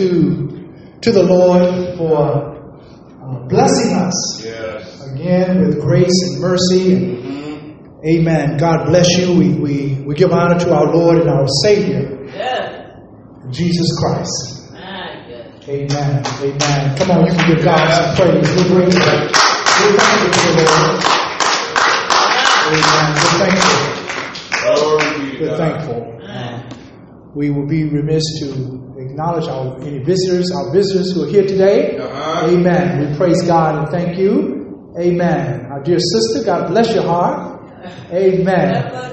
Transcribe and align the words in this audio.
to, 0.00 0.98
to 1.02 1.12
the 1.12 1.22
Lord 1.22 1.96
for 1.98 2.16
uh, 2.16 3.46
blessing 3.48 3.92
us 3.94 4.42
Yes. 4.44 5.12
again 5.12 5.60
with 5.66 5.80
grace 5.80 6.16
and 6.28 6.40
mercy. 6.40 6.94
And, 6.94 8.00
amen. 8.06 8.56
God 8.56 8.86
bless 8.86 9.08
you. 9.18 9.34
We, 9.38 9.48
we, 9.54 10.02
we 10.06 10.14
give 10.14 10.32
honor 10.32 10.58
to 10.60 10.72
our 10.74 10.94
Lord 10.94 11.18
and 11.18 11.28
our 11.28 11.46
Savior, 11.64 12.24
Yes. 12.26 12.96
Jesus 13.50 13.88
Christ. 14.00 14.56
Amen. 15.68 16.24
Amen. 16.42 16.96
Come 16.96 17.10
on, 17.12 17.26
you 17.26 17.32
can 17.32 17.54
give 17.54 17.62
God 17.64 17.86
some 17.92 18.16
praise. 18.16 18.48
We're 18.56 18.68
grateful. 18.74 19.00
We're 19.00 19.96
thankful 20.00 20.30
to 20.32 20.40
the 20.56 20.64
Lord. 20.66 20.96
Amen. 22.72 23.06
We're 23.14 23.36
thankful. 23.38 23.78
We're 25.40 25.56
thankful. 25.56 25.89
We 27.34 27.50
will 27.50 27.66
be 27.66 27.84
remiss 27.84 28.24
to 28.40 28.94
acknowledge 28.98 29.46
our 29.48 29.80
any 29.82 29.98
visitors, 30.02 30.50
our 30.52 30.72
visitors 30.72 31.12
who 31.14 31.24
are 31.24 31.30
here 31.30 31.46
today. 31.46 31.96
Uh-huh. 31.98 32.48
Amen. 32.48 33.10
We 33.10 33.16
praise 33.16 33.42
God 33.46 33.78
and 33.78 33.88
thank 33.88 34.18
you. 34.18 34.92
Amen. 34.98 35.66
Our 35.70 35.82
dear 35.82 35.98
sister, 35.98 36.44
God 36.44 36.68
bless 36.68 36.92
your 36.94 37.04
heart. 37.04 37.60
Amen. 38.12 38.72
That 38.72 39.10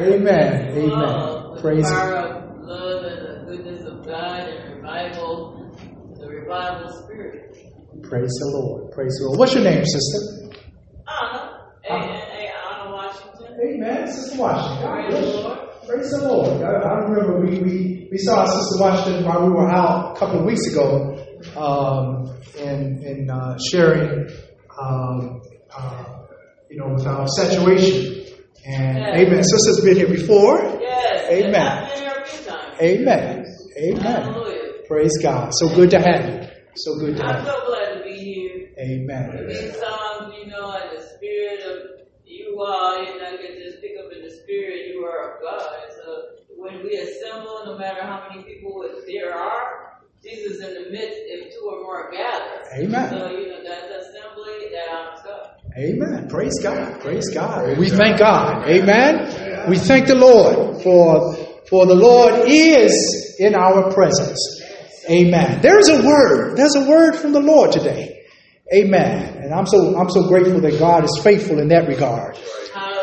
Amen. 0.00 0.68
Amen. 0.72 0.88
Love, 0.90 1.56
the 1.56 1.60
Praise 1.60 1.90
power 1.90 2.56
love 2.62 3.04
and 3.04 3.48
goodness 3.48 3.84
of 3.84 4.06
God 4.06 4.40
and 4.48 4.76
revival, 4.76 5.76
the 6.20 6.28
revival 6.28 6.90
spirit. 7.02 7.56
Praise 8.02 8.30
the 8.40 8.50
Lord. 8.54 8.92
Praise 8.92 9.14
the 9.18 9.26
Lord. 9.26 9.38
What's 9.38 9.54
your 9.54 9.64
name, 9.64 9.84
sister? 9.84 10.52
Anna, 11.06 11.70
hey, 11.82 11.98
hey, 11.98 12.50
Anna 12.70 12.92
Washington. 12.92 13.58
Amen. 13.60 14.06
Sister 14.06 14.38
Washington. 14.38 15.67
Praise 15.88 16.10
the. 16.10 16.28
Lord. 16.28 16.46
Praise 16.46 16.58
the 16.60 16.62
Lord. 16.62 16.62
I, 16.62 16.88
I 16.88 16.94
remember 17.08 17.40
we, 17.40 17.58
we, 17.60 18.08
we 18.10 18.18
saw 18.18 18.44
Sister 18.44 18.82
Washington 18.84 19.24
while 19.24 19.42
we 19.44 19.50
were 19.50 19.68
out 19.70 20.16
a 20.16 20.18
couple 20.18 20.40
of 20.40 20.44
weeks 20.44 20.66
ago 20.66 21.16
um, 21.56 22.36
in, 22.58 23.02
in 23.04 23.30
uh, 23.30 23.56
sharing, 23.70 24.28
um, 24.80 25.40
uh, 25.76 26.04
you 26.70 26.78
know, 26.78 26.92
with 26.94 27.06
our 27.06 27.26
saturation. 27.28 28.24
And 28.66 28.98
Yes. 28.98 29.18
amen. 29.20 29.42
Sister's 29.44 29.80
been 29.84 29.96
here 29.96 30.08
before. 30.08 30.60
Yes. 30.80 31.30
Amen. 31.30 31.88
Been 31.88 31.98
here 32.02 32.12
a 32.20 32.26
few 32.26 32.44
times. 32.50 32.74
Amen. 32.82 33.44
Amen. 33.78 34.02
Hallelujah. 34.02 34.72
Praise 34.86 35.12
God. 35.22 35.50
So 35.54 35.74
good 35.74 35.90
to 35.90 35.98
have 36.00 36.24
you. 36.28 36.48
So 36.76 36.98
good 36.98 37.16
to 37.16 37.22
I'm 37.24 37.34
have 37.36 37.44
you. 37.46 37.50
so 37.50 37.66
glad 37.66 37.94
to 37.98 38.02
be 38.04 38.14
here. 38.16 38.68
Amen. 38.78 39.46
These 39.48 39.76
songs, 39.78 40.34
you 40.38 40.46
know, 40.50 40.76
in 40.76 40.96
the 40.96 41.02
spirit 41.02 41.60
of 41.64 41.98
you 42.26 42.50
you 42.50 42.56
know, 42.56 42.64
I 42.64 43.36
can 43.36 43.56
just 43.62 43.80
spirit, 44.48 44.88
you 44.88 45.04
are 45.04 45.34
of 45.34 45.42
God. 45.42 45.68
So 46.00 46.40
when 46.56 46.82
we 46.82 46.96
assemble, 46.96 47.62
no 47.66 47.76
matter 47.76 48.02
how 48.02 48.28
many 48.30 48.42
people 48.44 48.82
there 49.06 49.34
are, 49.36 50.00
Jesus 50.24 50.56
is 50.56 50.60
in 50.62 50.74
the 50.74 50.90
midst 50.90 51.20
if 51.26 51.52
two 51.54 51.68
or 51.68 51.82
more 51.82 52.10
gather. 52.10 52.64
Amen. 52.80 53.10
So, 53.10 53.30
you 53.30 53.48
know, 53.48 53.62
that 53.62 53.84
assembly, 53.84 54.72
that 54.72 54.88
honors 54.90 55.20
God. 55.24 55.48
Amen. 55.76 56.28
Praise 56.28 56.58
God. 56.62 57.00
Praise 57.00 57.28
God. 57.32 57.78
We 57.78 57.90
thank 57.90 58.18
God. 58.18 58.66
Amen. 58.66 59.68
We 59.68 59.76
thank 59.76 60.06
the 60.06 60.16
Lord 60.16 60.82
for 60.82 61.34
for 61.68 61.86
the 61.86 61.94
Lord 61.94 62.48
is 62.48 63.36
in 63.38 63.54
our 63.54 63.92
presence. 63.92 64.62
Amen. 65.08 65.60
There's 65.60 65.88
a 65.88 66.02
word. 66.02 66.56
There's 66.56 66.74
a 66.74 66.88
word 66.88 67.14
from 67.14 67.32
the 67.32 67.40
Lord 67.40 67.72
today. 67.72 68.24
Amen. 68.74 69.36
And 69.42 69.54
I'm 69.54 69.66
so 69.66 69.96
I'm 69.96 70.10
so 70.10 70.26
grateful 70.26 70.60
that 70.62 70.78
God 70.78 71.04
is 71.04 71.20
faithful 71.22 71.58
in 71.60 71.68
that 71.68 71.86
regard. 71.86 72.36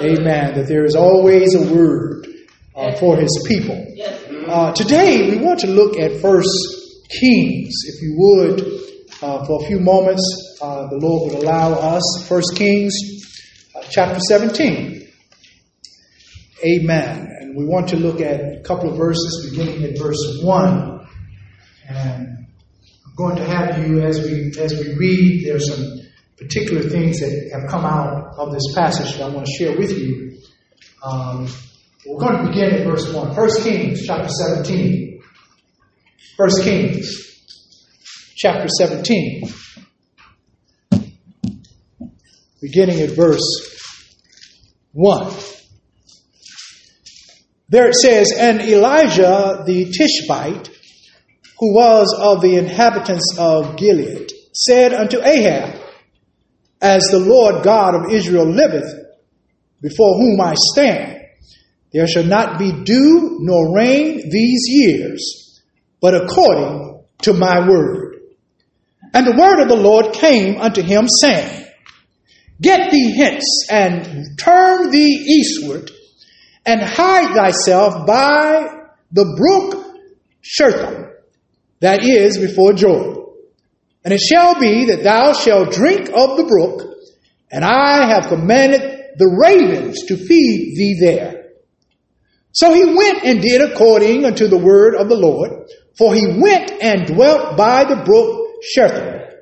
Amen. 0.01 0.55
That 0.55 0.67
there 0.67 0.83
is 0.83 0.95
always 0.95 1.55
a 1.55 1.73
word 1.73 2.27
uh, 2.75 2.95
for 2.97 3.15
His 3.15 3.45
people. 3.47 3.81
Uh, 4.47 4.73
today 4.73 5.29
we 5.29 5.37
want 5.37 5.59
to 5.61 5.67
look 5.67 5.97
at 5.97 6.19
First 6.19 6.49
Kings, 7.09 7.73
if 7.85 8.01
you 8.01 8.15
would, 8.17 8.61
uh, 9.21 9.45
for 9.45 9.63
a 9.63 9.67
few 9.67 9.79
moments. 9.79 10.59
Uh, 10.61 10.87
the 10.87 10.97
Lord 10.97 11.31
would 11.31 11.43
allow 11.43 11.73
us. 11.73 12.25
First 12.27 12.55
Kings, 12.57 12.93
uh, 13.75 13.83
chapter 13.89 14.19
17. 14.19 15.07
Amen. 16.65 17.29
And 17.39 17.55
we 17.55 17.63
want 17.63 17.87
to 17.89 17.97
look 17.97 18.19
at 18.19 18.41
a 18.41 18.61
couple 18.63 18.91
of 18.91 18.97
verses, 18.97 19.49
beginning 19.49 19.83
at 19.83 19.97
verse 19.97 20.41
one. 20.43 21.07
And 21.87 22.47
I'm 23.07 23.15
going 23.15 23.37
to 23.37 23.45
have 23.45 23.87
you 23.87 24.01
as 24.01 24.19
we 24.19 24.51
as 24.59 24.73
we 24.73 24.93
read. 24.95 25.45
There's 25.45 25.73
some 25.73 26.04
particular 26.37 26.81
things 26.89 27.19
that 27.19 27.49
have 27.53 27.69
come 27.69 27.85
out 27.85 28.35
of 28.37 28.51
this 28.51 28.73
passage 28.75 29.13
that 29.13 29.23
I 29.23 29.29
want 29.29 29.45
to 29.45 29.51
share 29.51 29.77
with 29.77 29.97
you. 29.97 30.37
Um, 31.03 31.47
we're 32.05 32.19
going 32.19 32.43
to 32.43 32.49
begin 32.49 32.73
at 32.73 32.85
verse 32.85 33.11
1. 33.11 33.35
1 33.35 33.49
Kings 33.63 34.05
chapter 34.05 34.27
17. 34.27 35.21
1 36.37 36.49
Kings 36.61 37.25
chapter 38.35 38.67
17. 38.67 39.49
Beginning 42.61 42.99
at 43.01 43.11
verse 43.11 43.41
1. 44.91 45.33
There 47.69 47.87
it 47.87 47.95
says, 47.95 48.31
And 48.37 48.61
Elijah 48.61 49.63
the 49.65 49.91
Tishbite, 49.91 50.69
who 51.59 51.73
was 51.73 52.13
of 52.19 52.41
the 52.41 52.57
inhabitants 52.57 53.35
of 53.39 53.77
Gilead, 53.77 54.31
said 54.53 54.93
unto 54.93 55.21
Ahab, 55.21 55.84
As 56.81 57.03
the 57.03 57.19
Lord 57.19 57.63
God 57.63 57.95
of 57.95 58.13
Israel 58.13 58.45
liveth, 58.45 58.93
before 59.81 60.17
whom 60.17 60.39
I 60.41 60.55
stand, 60.73 61.21
there 61.93 62.07
shall 62.07 62.23
not 62.25 62.59
be 62.59 62.71
dew 62.83 63.37
nor 63.41 63.73
rain 63.75 64.29
these 64.29 64.63
years, 64.67 65.61
but 66.01 66.13
according 66.13 67.03
to 67.21 67.33
my 67.33 67.67
word. 67.67 68.15
And 69.13 69.25
the 69.25 69.37
word 69.37 69.61
of 69.61 69.69
the 69.69 69.77
Lord 69.77 70.13
came 70.13 70.59
unto 70.59 70.81
him, 70.81 71.07
saying, 71.07 71.67
Get 72.61 72.91
thee 72.91 73.15
hence, 73.15 73.67
and 73.69 74.37
turn 74.37 74.89
thee 74.91 75.25
eastward, 75.27 75.91
and 76.65 76.81
hide 76.81 77.33
thyself 77.35 78.05
by 78.05 78.67
the 79.11 79.35
brook 79.37 79.85
Cherith, 80.41 81.13
that 81.79 82.03
is 82.03 82.37
before 82.37 82.73
Jordan. 82.73 83.24
And 84.05 84.13
it 84.13 84.21
shall 84.21 84.59
be 84.59 84.85
that 84.85 85.03
thou 85.03 85.33
shalt 85.33 85.73
drink 85.73 86.09
of 86.09 86.37
the 86.37 86.45
brook, 86.47 86.95
and 87.51 87.65
I 87.65 88.07
have 88.07 88.27
commanded 88.27 88.81
the 89.17 89.27
ravens 89.27 90.05
to 90.05 90.15
feed 90.15 90.75
thee 90.77 90.99
there. 91.01 91.45
So 92.51 92.71
he 92.71 92.85
went 92.85 93.23
and 93.23 93.41
did 93.41 93.61
according 93.61 94.23
unto 94.23 94.47
the 94.47 94.59
word 94.59 94.93
of 94.95 95.09
the 95.09 95.17
Lord, 95.17 95.71
for 95.97 96.13
he 96.13 96.39
went 96.39 96.71
and 96.83 97.07
dwelt 97.07 97.57
by 97.57 97.83
the 97.83 98.03
brook 98.05 98.61
Cherith, 98.61 99.33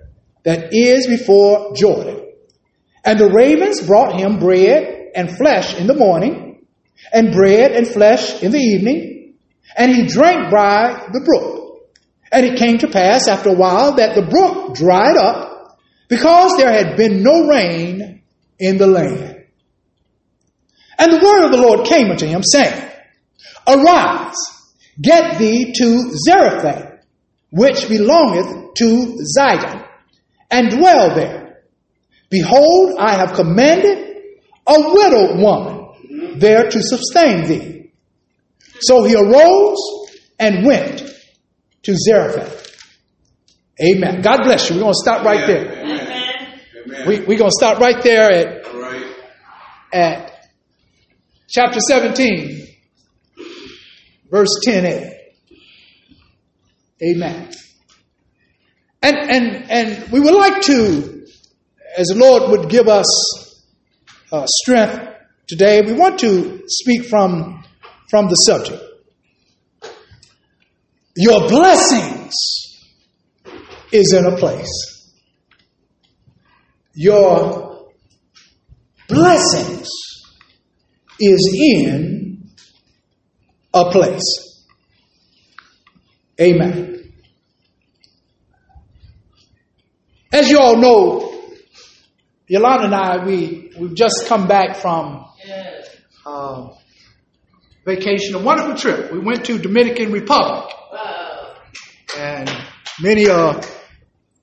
that 0.43 0.69
is 0.71 1.07
before 1.07 1.75
Jordan. 1.75 2.21
And 3.03 3.19
the 3.19 3.31
ravens 3.31 3.81
brought 3.81 4.17
him 4.17 4.39
bread 4.39 5.11
and 5.13 5.29
flesh 5.29 5.77
in 5.77 5.87
the 5.87 5.93
morning, 5.93 6.65
and 7.11 7.33
bread 7.33 7.73
and 7.73 7.85
flesh 7.85 8.41
in 8.41 8.53
the 8.53 8.59
evening, 8.59 9.35
and 9.75 9.91
he 9.91 10.07
drank 10.07 10.49
by 10.49 11.09
the 11.11 11.19
brook. 11.19 11.52
And 12.33 12.47
it 12.47 12.57
came 12.57 12.79
to 12.79 12.87
pass 12.87 13.27
after 13.27 13.49
a 13.49 13.55
while 13.55 13.97
that 13.97 14.15
the 14.15 14.23
brook 14.23 14.73
dried 14.73 15.17
up, 15.17 15.77
because 16.09 16.57
there 16.57 16.71
had 16.71 16.97
been 16.97 17.21
no 17.21 17.47
rain 17.47 18.23
in 18.57 18.77
the 18.77 18.87
land. 18.87 19.45
And 20.97 21.11
the 21.11 21.23
word 21.23 21.45
of 21.45 21.51
the 21.51 21.61
Lord 21.61 21.85
came 21.85 22.09
unto 22.09 22.25
him, 22.25 22.41
saying, 22.41 22.89
Arise, 23.67 24.35
get 24.99 25.37
thee 25.37 25.73
to 25.73 26.11
Zarephath, 26.27 27.05
which 27.51 27.87
belongeth 27.87 28.73
to 28.77 29.19
Zidon, 29.37 29.87
and 30.49 30.71
dwell 30.71 31.15
there. 31.15 31.63
Behold, 32.31 32.95
I 32.99 33.13
have 33.13 33.33
commanded 33.33 34.17
a 34.65 34.79
widow 34.79 35.39
woman 35.39 36.39
there 36.39 36.67
to 36.67 36.81
sustain 36.81 37.43
thee. 37.45 37.91
So 38.81 39.03
he 39.03 39.15
arose 39.15 39.77
and 40.39 40.65
went 40.65 41.12
to 41.83 41.95
Zarephath. 41.95 42.73
Amen. 43.81 44.21
God 44.21 44.43
bless 44.43 44.69
you. 44.69 44.75
We're 44.75 44.83
going 44.83 44.93
to 44.93 45.01
stop 45.01 45.25
right 45.25 45.47
there. 45.47 45.79
Amen. 45.79 47.07
We, 47.07 47.19
we're 47.21 47.37
going 47.37 47.49
to 47.49 47.57
stop 47.57 47.79
right 47.79 48.01
there 48.03 48.31
at, 48.31 48.73
right. 48.73 49.15
at 49.91 50.47
chapter 51.49 51.79
17, 51.79 52.67
verse 54.29 54.59
10a. 54.65 55.11
Amen. 57.03 57.51
And, 59.01 59.17
and, 59.17 59.71
and 59.71 60.11
we 60.11 60.19
would 60.19 60.35
like 60.35 60.61
to, 60.63 61.25
as 61.97 62.07
the 62.07 62.15
Lord 62.15 62.51
would 62.51 62.69
give 62.69 62.87
us 62.87 63.63
uh, 64.31 64.45
strength 64.47 65.09
today, 65.47 65.81
we 65.81 65.93
want 65.93 66.19
to 66.19 66.63
speak 66.67 67.05
from, 67.05 67.65
from 68.09 68.27
the 68.27 68.35
subject. 68.35 68.81
Your 71.15 71.47
blessings 71.47 72.33
is 73.91 74.13
in 74.13 74.25
a 74.25 74.37
place. 74.37 75.11
Your 76.93 77.89
blessings 79.07 79.89
is 81.19 81.55
in 81.55 82.53
a 83.73 83.91
place. 83.91 84.65
Amen. 86.41 86.93
as 90.33 90.49
you 90.49 90.59
all 90.59 90.77
know, 90.77 91.31
Yolanda 92.47 92.85
and 92.85 92.95
I, 92.95 93.25
we, 93.25 93.71
we've 93.79 93.93
just 93.93 94.25
come 94.25 94.47
back 94.47 94.75
from 94.75 95.25
uh, 96.25 96.69
vacation, 97.85 98.35
a 98.35 98.39
wonderful 98.39 98.75
trip. 98.75 99.11
We 99.11 99.19
went 99.19 99.45
to 99.45 99.59
Dominican 99.59 100.11
Republic. 100.11 100.73
And 102.17 102.49
many, 103.01 103.27
uh, 103.29 103.61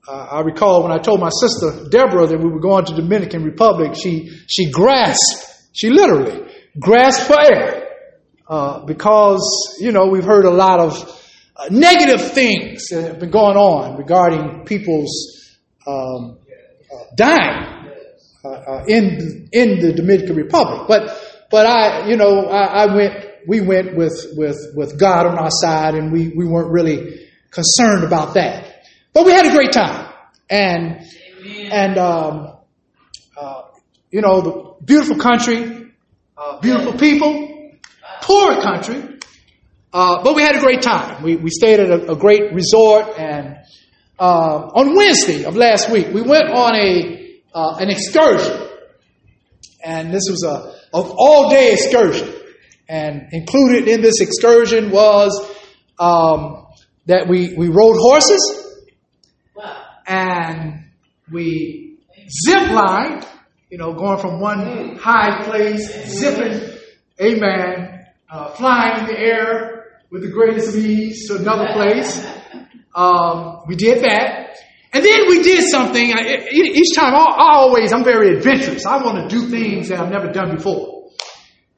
I 0.07 0.41
recall 0.41 0.83
when 0.83 0.91
I 0.91 0.97
told 0.97 1.19
my 1.19 1.29
sister 1.29 1.87
Deborah 1.89 2.27
that 2.27 2.37
we 2.37 2.49
were 2.49 2.59
going 2.59 2.85
to 2.85 2.95
Dominican 2.95 3.43
Republic, 3.43 3.95
she, 3.95 4.29
she 4.47 4.69
grasped, 4.71 5.69
she 5.73 5.89
literally 5.89 6.51
grasped 6.79 7.27
for 7.27 7.39
air, 7.39 7.87
uh, 8.47 8.85
because, 8.85 9.77
you 9.79 9.91
know, 9.91 10.07
we've 10.07 10.25
heard 10.25 10.45
a 10.45 10.51
lot 10.51 10.79
of 10.79 11.21
uh, 11.55 11.67
negative 11.69 12.31
things 12.31 12.87
that 12.89 13.03
have 13.03 13.19
been 13.19 13.31
going 13.31 13.55
on 13.55 13.97
regarding 13.97 14.65
people's 14.65 15.57
um, 15.87 16.37
uh, 16.93 17.03
dying 17.15 17.91
uh, 18.43 18.83
in 18.87 19.47
in 19.51 19.79
the 19.79 19.93
Dominican 19.93 20.35
Republic. 20.35 20.87
But 20.87 21.47
but 21.49 21.65
I, 21.65 22.07
you 22.09 22.17
know, 22.17 22.45
I, 22.47 22.83
I 22.83 22.95
went, 22.95 23.25
we 23.47 23.61
went 23.61 23.95
with 23.95 24.33
with 24.35 24.73
with 24.75 24.99
God 24.99 25.25
on 25.27 25.37
our 25.37 25.51
side, 25.51 25.95
and 25.95 26.11
we 26.11 26.29
we 26.29 26.45
weren't 26.45 26.71
really 26.71 27.27
concerned 27.49 28.03
about 28.03 28.35
that. 28.35 28.85
But 29.13 29.25
we 29.25 29.31
had 29.31 29.45
a 29.45 29.51
great 29.51 29.71
time, 29.71 30.13
and 30.49 31.05
Amen. 31.41 31.71
and 31.71 31.97
um, 31.97 32.57
uh, 33.37 33.63
you 34.09 34.21
know, 34.21 34.41
the 34.41 34.85
beautiful 34.85 35.17
country, 35.17 35.91
uh, 36.37 36.59
beautiful 36.59 36.93
people, 36.93 37.71
poor 38.21 38.61
country, 38.61 39.19
uh, 39.93 40.23
but 40.23 40.35
we 40.35 40.41
had 40.41 40.55
a 40.55 40.59
great 40.59 40.81
time. 40.81 41.23
We 41.23 41.35
we 41.35 41.49
stayed 41.49 41.79
at 41.79 41.89
a, 41.89 42.11
a 42.13 42.15
great 42.15 42.53
resort, 42.53 43.17
and 43.17 43.57
uh, 44.19 44.69
on 44.73 44.95
Wednesday 44.95 45.43
of 45.45 45.55
last 45.55 45.89
week, 45.89 46.07
we 46.13 46.21
went 46.21 46.49
on 46.49 46.75
a 46.75 47.41
uh, 47.53 47.75
an 47.79 47.89
excursion, 47.89 48.67
and 49.83 50.13
this 50.13 50.23
was 50.29 50.43
a 50.43 50.81
an 50.93 51.11
all 51.17 51.49
day 51.49 51.73
excursion, 51.73 52.33
and 52.91 53.29
included 53.31 53.87
in 53.87 54.01
this 54.01 54.19
excursion 54.19 54.91
was 54.91 55.49
um, 55.97 56.67
that 57.05 57.29
we 57.29 57.53
we 57.55 57.69
rode 57.69 57.95
horses 57.97 58.77
and 60.05 60.83
we 61.31 61.97
zip 62.45 62.69
lined, 62.71 63.25
you 63.69 63.77
know, 63.77 63.93
going 63.93 64.19
from 64.19 64.41
one 64.41 64.97
high 64.97 65.41
place, 65.45 65.89
zipping, 66.09 66.69
amen, 67.21 68.07
uh, 68.29 68.49
flying 68.55 68.99
in 68.99 69.05
the 69.05 69.17
air 69.17 69.85
with 70.11 70.23
the 70.23 70.29
greatest 70.29 70.75
of 70.75 70.75
ease 70.75 71.29
to 71.29 71.37
another 71.37 71.71
place. 71.71 72.27
Um, 72.93 73.61
we 73.67 73.77
did 73.77 74.03
that. 74.03 74.57
And 74.91 75.05
then 75.05 75.29
we 75.29 75.41
did 75.41 75.63
something. 75.69 76.13
I, 76.13 76.49
each 76.51 76.93
time, 76.93 77.15
I, 77.15 77.19
I 77.19 77.55
always, 77.55 77.93
I'm 77.93 78.03
very 78.03 78.35
adventurous. 78.35 78.85
I 78.85 79.01
want 79.01 79.29
to 79.29 79.33
do 79.33 79.47
things 79.47 79.87
that 79.87 80.01
I've 80.01 80.11
never 80.11 80.29
done 80.33 80.57
before. 80.57 81.00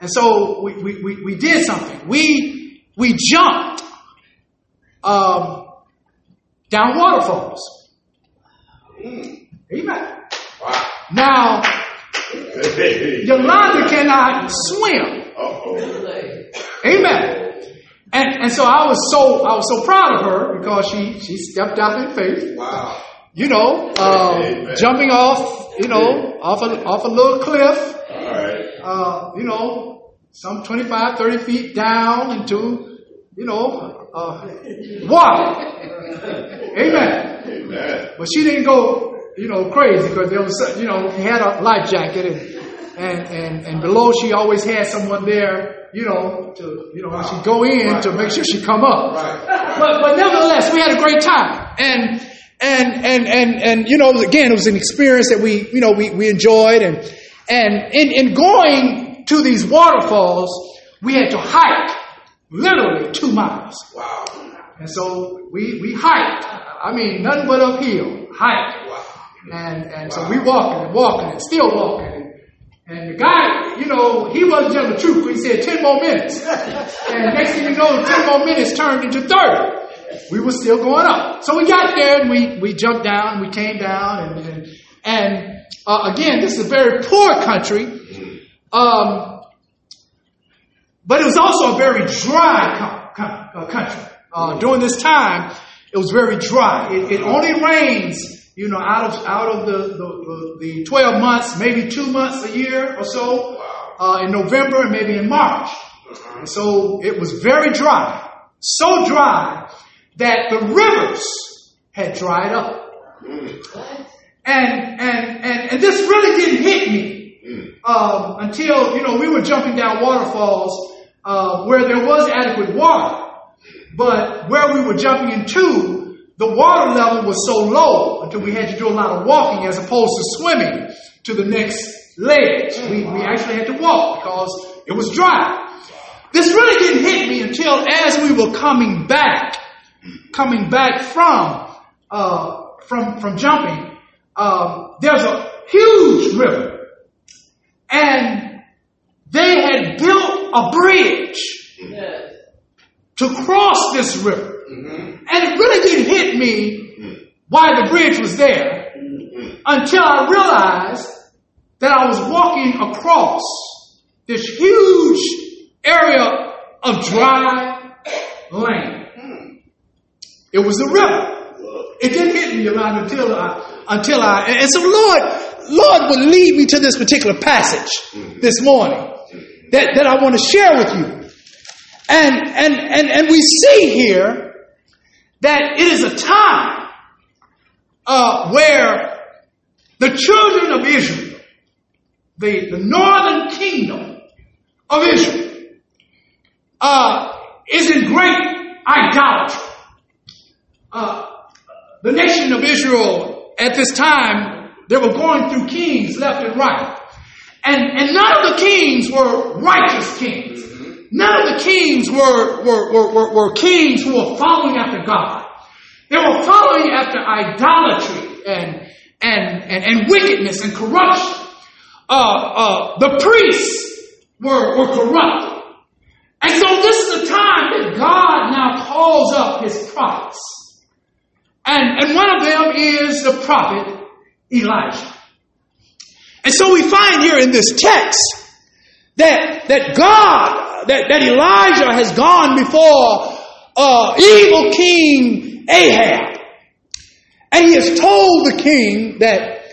And 0.03 0.11
so 0.11 0.59
we, 0.61 0.73
we, 1.01 1.23
we, 1.23 1.35
did 1.35 1.65
something. 1.65 2.09
We, 2.09 2.83
we 2.97 3.15
jumped 3.17 3.81
um, 5.01 5.69
down 6.69 6.97
waterfalls. 6.97 7.89
Amen. 8.99 10.23
Wow. 10.61 10.87
Now. 11.13 11.63
Yolanda 12.33 13.87
cannot 13.87 14.51
swim. 14.51 15.21
Uh-oh. 15.37 16.51
Amen. 16.85 17.61
And, 18.11 18.43
and 18.43 18.51
so 18.51 18.65
I 18.65 18.85
was 18.85 19.09
so 19.09 19.45
I 19.45 19.55
was 19.55 19.69
so 19.69 19.85
proud 19.85 20.19
of 20.19 20.25
her 20.25 20.59
because 20.59 20.89
she 20.89 21.19
she 21.21 21.37
stepped 21.37 21.79
out 21.79 22.09
in 22.09 22.13
faith. 22.13 22.57
Wow. 22.57 23.01
You 23.33 23.47
know, 23.47 23.93
uh, 23.97 24.41
Amen. 24.43 24.75
jumping 24.75 25.11
off 25.11 25.75
you 25.79 25.87
know 25.87 26.37
off 26.41 26.61
a 26.61 26.83
off 26.83 27.05
a 27.05 27.07
little 27.07 27.39
cliff. 27.39 27.95
All 28.11 28.31
right. 28.31 28.63
Uh, 28.83 29.31
you 29.37 29.43
know, 29.43 29.92
some 30.33 30.63
25, 30.63 31.17
30 31.17 31.37
feet 31.37 31.75
down 31.75 32.41
into 32.41 32.99
you 33.37 33.45
know 33.45 34.09
uh, 34.13 34.47
water. 35.03 35.73
Amen. 36.77 37.43
Amen. 37.45 38.09
But 38.17 38.27
she 38.33 38.43
didn't 38.43 38.65
go, 38.65 39.19
you 39.37 39.47
know, 39.47 39.69
crazy 39.71 40.09
because 40.09 40.29
there 40.29 40.41
was, 40.41 40.77
you 40.77 40.85
know, 40.85 41.09
had 41.09 41.41
a 41.41 41.61
life 41.61 41.89
jacket 41.89 42.25
and, 42.25 42.41
and, 42.97 43.27
and, 43.27 43.65
and 43.65 43.81
below 43.81 44.11
she 44.11 44.33
always 44.33 44.63
had 44.63 44.85
someone 44.87 45.25
there, 45.25 45.89
you 45.93 46.05
know, 46.05 46.53
to, 46.55 46.91
you 46.93 47.01
know, 47.01 47.09
when 47.09 47.23
she 47.27 47.41
go 47.43 47.63
in 47.63 48.01
to 48.01 48.11
make 48.11 48.31
sure 48.31 48.43
she 48.43 48.61
come 48.61 48.83
up. 48.83 49.15
Right. 49.15 49.77
But, 49.79 50.01
but 50.01 50.17
nevertheless, 50.17 50.73
we 50.73 50.79
had 50.79 50.97
a 50.97 51.01
great 51.01 51.21
time. 51.21 51.75
And, 51.79 52.21
and, 52.61 53.05
and, 53.05 53.27
and, 53.27 53.63
and, 53.63 53.87
you 53.87 53.97
know, 53.97 54.11
again, 54.11 54.51
it 54.51 54.55
was 54.55 54.67
an 54.67 54.75
experience 54.75 55.29
that 55.29 55.41
we, 55.41 55.69
you 55.71 55.79
know, 55.81 55.91
we, 55.91 56.11
we 56.11 56.29
enjoyed. 56.29 56.81
And, 56.81 56.97
and 57.49 57.93
in, 57.93 58.11
in 58.11 58.33
going 58.33 59.02
to 59.27 59.41
these 59.41 59.65
waterfalls, 59.65 60.79
we 61.01 61.13
had 61.13 61.31
to 61.31 61.37
hike 61.37 61.95
literally 62.49 63.11
two 63.11 63.31
miles. 63.31 63.75
Wow. 63.95 64.25
And 64.79 64.89
so 64.89 65.49
we, 65.51 65.79
we 65.81 65.93
hiked. 65.93 66.45
I 66.45 66.93
mean, 66.93 67.23
nothing 67.23 67.47
but 67.47 67.61
uphill. 67.61 68.27
Hike. 68.33 68.87
Wow. 68.87 69.05
And, 69.51 69.85
and 69.85 70.13
so 70.13 70.27
we 70.29 70.39
walking 70.39 70.85
and 70.85 70.93
walking 70.93 71.31
and 71.31 71.41
still 71.41 71.75
walking. 71.75 72.07
And, 72.07 72.99
and 72.99 73.13
the 73.13 73.17
guy, 73.17 73.77
you 73.79 73.85
know, 73.85 74.31
he 74.31 74.43
wasn't 74.43 74.73
telling 74.73 74.91
the 74.91 74.99
truth. 74.99 75.29
He 75.29 75.37
said 75.37 75.63
10 75.63 75.81
more 75.81 75.99
minutes. 76.01 76.43
And 77.13 77.33
next 77.35 77.51
thing 77.51 77.65
you 77.65 77.75
know, 77.75 78.03
10 78.03 78.25
more 78.25 78.45
minutes 78.45 78.73
turned 78.73 79.03
into 79.03 79.21
30. 79.21 79.83
We 80.31 80.39
were 80.39 80.51
still 80.51 80.77
going 80.77 81.05
up. 81.05 81.43
So 81.43 81.57
we 81.57 81.67
got 81.67 81.95
there 81.95 82.21
and 82.21 82.29
we, 82.29 82.59
we 82.59 82.73
jumped 82.73 83.03
down, 83.03 83.41
we 83.41 83.49
came 83.49 83.77
down 83.77 84.37
and, 84.37 84.45
and, 84.47 84.67
and 85.03 85.65
uh, 85.85 86.11
again, 86.13 86.39
this 86.39 86.57
is 86.57 86.65
a 86.65 86.69
very 86.69 87.03
poor 87.03 87.41
country. 87.41 87.85
Um, 88.73 89.41
but 91.05 91.21
it 91.21 91.25
was 91.25 91.37
also 91.37 91.75
a 91.75 91.77
very 91.77 92.05
dry 92.05 93.11
uh, 93.15 93.67
country. 93.67 94.03
Uh, 94.33 94.57
during 94.57 94.79
this 94.79 94.97
time, 94.97 95.55
it 95.91 95.97
was 95.97 96.09
very 96.09 96.37
dry. 96.37 96.91
It, 96.91 97.11
it 97.11 97.21
only 97.21 97.61
rains, 97.61 98.51
you 98.55 98.69
know, 98.69 98.79
out 98.79 99.11
of 99.11 99.25
out 99.25 99.49
of 99.49 99.65
the, 99.67 99.77
the, 99.77 99.97
the, 99.97 100.57
the 100.59 100.83
12 100.85 101.21
months, 101.21 101.59
maybe 101.59 101.91
two 101.91 102.07
months 102.07 102.43
a 102.45 102.57
year 102.57 102.97
or 102.97 103.03
so, 103.03 103.61
uh, 103.99 104.23
in 104.25 104.31
November 104.31 104.81
and 104.81 104.91
maybe 104.91 105.17
in 105.17 105.29
March. 105.29 105.69
And 106.37 106.49
so 106.49 107.03
it 107.03 107.19
was 107.19 107.43
very 107.43 107.73
dry, 107.73 108.27
so 108.59 109.05
dry 109.05 109.71
that 110.17 110.49
the 110.49 110.73
rivers 110.73 111.75
had 111.91 112.15
dried 112.17 112.53
up. 112.53 112.91
And 114.45 114.99
and 114.99 114.99
and, 114.99 115.71
and 115.71 115.81
this 115.81 116.01
really 116.01 116.37
didn't 116.37 116.63
hit 116.63 116.91
me 116.91 117.12
um, 117.83 118.39
until 118.39 118.95
you 118.95 119.03
know 119.03 119.17
we 119.17 119.27
were 119.27 119.41
jumping 119.41 119.75
down 119.75 120.01
waterfalls 120.01 120.93
uh, 121.25 121.65
where 121.65 121.83
there 121.87 122.05
was 122.05 122.29
adequate 122.29 122.75
water, 122.75 123.31
but 123.95 124.49
where 124.49 124.73
we 124.73 124.81
were 124.81 124.95
jumping 124.95 125.39
into, 125.39 126.17
the 126.37 126.47
water 126.47 126.91
level 126.91 127.23
was 127.27 127.45
so 127.45 127.65
low 127.65 128.21
until 128.23 128.41
we 128.41 128.51
had 128.51 128.69
to 128.69 128.77
do 128.77 128.87
a 128.87 128.95
lot 128.95 129.09
of 129.11 129.25
walking 129.25 129.67
as 129.67 129.77
opposed 129.77 130.11
to 130.17 130.23
swimming 130.37 130.89
to 131.23 131.33
the 131.33 131.45
next 131.45 132.17
ledge. 132.17 132.77
We, 132.89 133.03
we 133.03 133.21
actually 133.21 133.55
had 133.55 133.67
to 133.67 133.77
walk 133.77 134.23
because 134.23 134.83
it 134.87 134.93
was 134.93 135.11
dry. 135.11 135.59
This 136.31 136.47
really 136.47 136.79
didn't 136.79 137.03
hit 137.03 137.29
me 137.29 137.41
until 137.41 137.85
as 137.87 138.17
we 138.17 138.33
were 138.33 138.53
coming 138.57 139.05
back, 139.05 139.57
coming 140.31 140.69
back 140.69 141.01
from 141.01 141.69
uh, 142.09 142.77
from 142.87 143.19
from 143.19 143.37
jumping. 143.37 143.97
Um, 144.35 144.95
there's 144.99 145.21
a 145.21 145.51
huge 145.69 146.35
river, 146.35 146.72
and 147.93 148.61
they 149.31 149.61
had 149.61 149.97
built 149.97 150.51
a 150.53 150.71
bridge 150.71 151.37
Yes. 151.79 152.31
to 153.17 153.27
cross 153.45 153.93
this 153.93 154.17
river. 154.17 154.63
Mm-hmm. 154.71 155.25
And 155.29 155.43
it 155.43 155.59
really 155.59 155.89
didn't 155.89 156.05
hit 156.05 156.37
me 156.37 157.23
why 157.49 157.81
the 157.81 157.89
bridge 157.89 158.19
was 158.19 158.37
there 158.37 158.93
mm-hmm. 158.97 159.57
until 159.65 160.01
I 160.03 160.27
realized 160.29 161.09
that 161.79 161.91
I 161.91 162.07
was 162.07 162.19
walking 162.31 162.73
across 162.81 163.41
this 164.25 164.57
huge 164.57 165.19
area 165.83 166.53
of 166.81 167.05
dry 167.05 167.95
land. 168.51 169.07
Mm. 169.17 169.61
It 170.51 170.59
was 170.59 170.79
a 170.79 170.91
river. 170.91 171.33
It 172.01 172.09
didn't 172.09 172.35
hit 172.35 172.55
me 172.55 172.67
around 172.67 173.03
until 173.03 173.35
I, 173.35 173.83
until 173.89 174.21
I, 174.21 174.45
and 174.47 174.69
so 174.71 174.81
Lord, 174.81 175.42
Lord 175.69 176.09
would 176.09 176.25
lead 176.29 176.55
me 176.55 176.65
to 176.67 176.79
this 176.79 176.97
particular 176.97 177.39
passage 177.39 177.91
this 178.41 178.61
morning 178.61 178.99
that, 179.71 179.91
that 179.95 180.05
I 180.05 180.21
want 180.21 180.37
to 180.37 180.43
share 180.43 180.77
with 180.77 180.93
you. 180.93 181.29
And, 182.09 182.35
and, 182.47 182.73
and, 182.73 183.09
and 183.09 183.27
we 183.29 183.41
see 183.41 183.93
here 183.93 184.53
that 185.41 185.79
it 185.79 185.87
is 185.87 186.03
a 186.03 186.15
time 186.15 186.89
uh, 188.05 188.51
where 188.51 189.19
the 189.99 190.15
children 190.15 190.79
of 190.79 190.85
Israel, 190.85 191.39
the, 192.37 192.71
the 192.71 192.77
northern 192.77 193.49
kingdom 193.49 194.21
of 194.89 195.07
Israel, 195.07 195.49
uh, 196.81 197.39
is 197.69 197.89
in 197.89 198.05
great 198.13 198.37
idolatry. 198.85 199.61
Uh, 200.91 201.29
the 202.03 202.11
nation 202.11 202.51
of 202.51 202.63
Israel 202.63 203.53
at 203.57 203.75
this 203.75 203.93
time, 203.93 204.62
they 204.89 204.97
were 204.97 205.13
going 205.13 205.49
through 205.49 205.67
kings 205.67 206.17
left 206.17 206.45
and 206.45 206.57
right. 206.57 206.99
And, 207.63 207.81
and 207.81 208.13
none 208.13 208.37
of 208.37 208.51
the 208.51 208.65
kings 208.65 209.09
were 209.09 209.59
righteous 209.59 210.17
kings. 210.17 210.61
None 211.11 211.47
of 211.47 211.57
the 211.57 211.63
kings 211.63 212.09
were, 212.09 212.63
were, 212.63 212.91
were, 212.91 213.13
were, 213.13 213.33
were 213.33 213.53
kings 213.53 214.03
who 214.03 214.15
were 214.15 214.37
following 214.37 214.77
after 214.77 215.03
God. 215.05 215.45
They 216.09 216.17
were 216.17 216.43
following 216.43 216.91
after 216.91 217.19
idolatry 217.19 218.43
and, 218.45 218.87
and, 219.21 219.63
and, 219.63 219.83
and 219.85 220.09
wickedness 220.09 220.63
and 220.63 220.73
corruption. 220.73 221.47
Uh, 222.09 222.13
uh, 222.13 222.99
the 222.99 223.19
priests 223.19 224.17
were, 224.41 224.77
were 224.77 224.93
corrupt. 224.93 225.53
And 226.41 226.51
so 226.51 226.81
this 226.81 227.07
is 227.07 227.21
the 227.21 227.27
time 227.27 227.71
that 227.71 227.95
God 227.95 228.51
now 228.51 228.85
calls 228.85 229.33
up 229.33 229.63
his 229.63 229.91
prophets. 229.93 230.83
And, 231.65 232.03
and 232.03 232.15
one 232.15 232.35
of 232.35 232.43
them 232.43 232.75
is 232.75 233.23
the 233.23 233.41
prophet 233.45 234.02
Elijah. 234.53 235.13
And 236.43 236.53
so 236.53 236.73
we 236.73 236.81
find 236.83 237.21
here 237.21 237.39
in 237.39 237.51
this 237.51 237.73
text 237.77 238.19
that, 239.15 239.67
that 239.67 239.95
God, 239.95 240.87
that, 240.87 241.05
that 241.09 241.23
Elijah 241.23 241.93
has 241.93 242.11
gone 242.11 242.57
before 242.57 243.37
uh, 243.75 244.15
evil 244.19 244.71
King 244.71 245.65
Ahab. 245.69 246.39
And 247.51 247.65
he 247.65 247.75
has 247.75 247.99
told 247.99 248.47
the 248.47 248.61
king 248.61 249.19
that, 249.19 249.63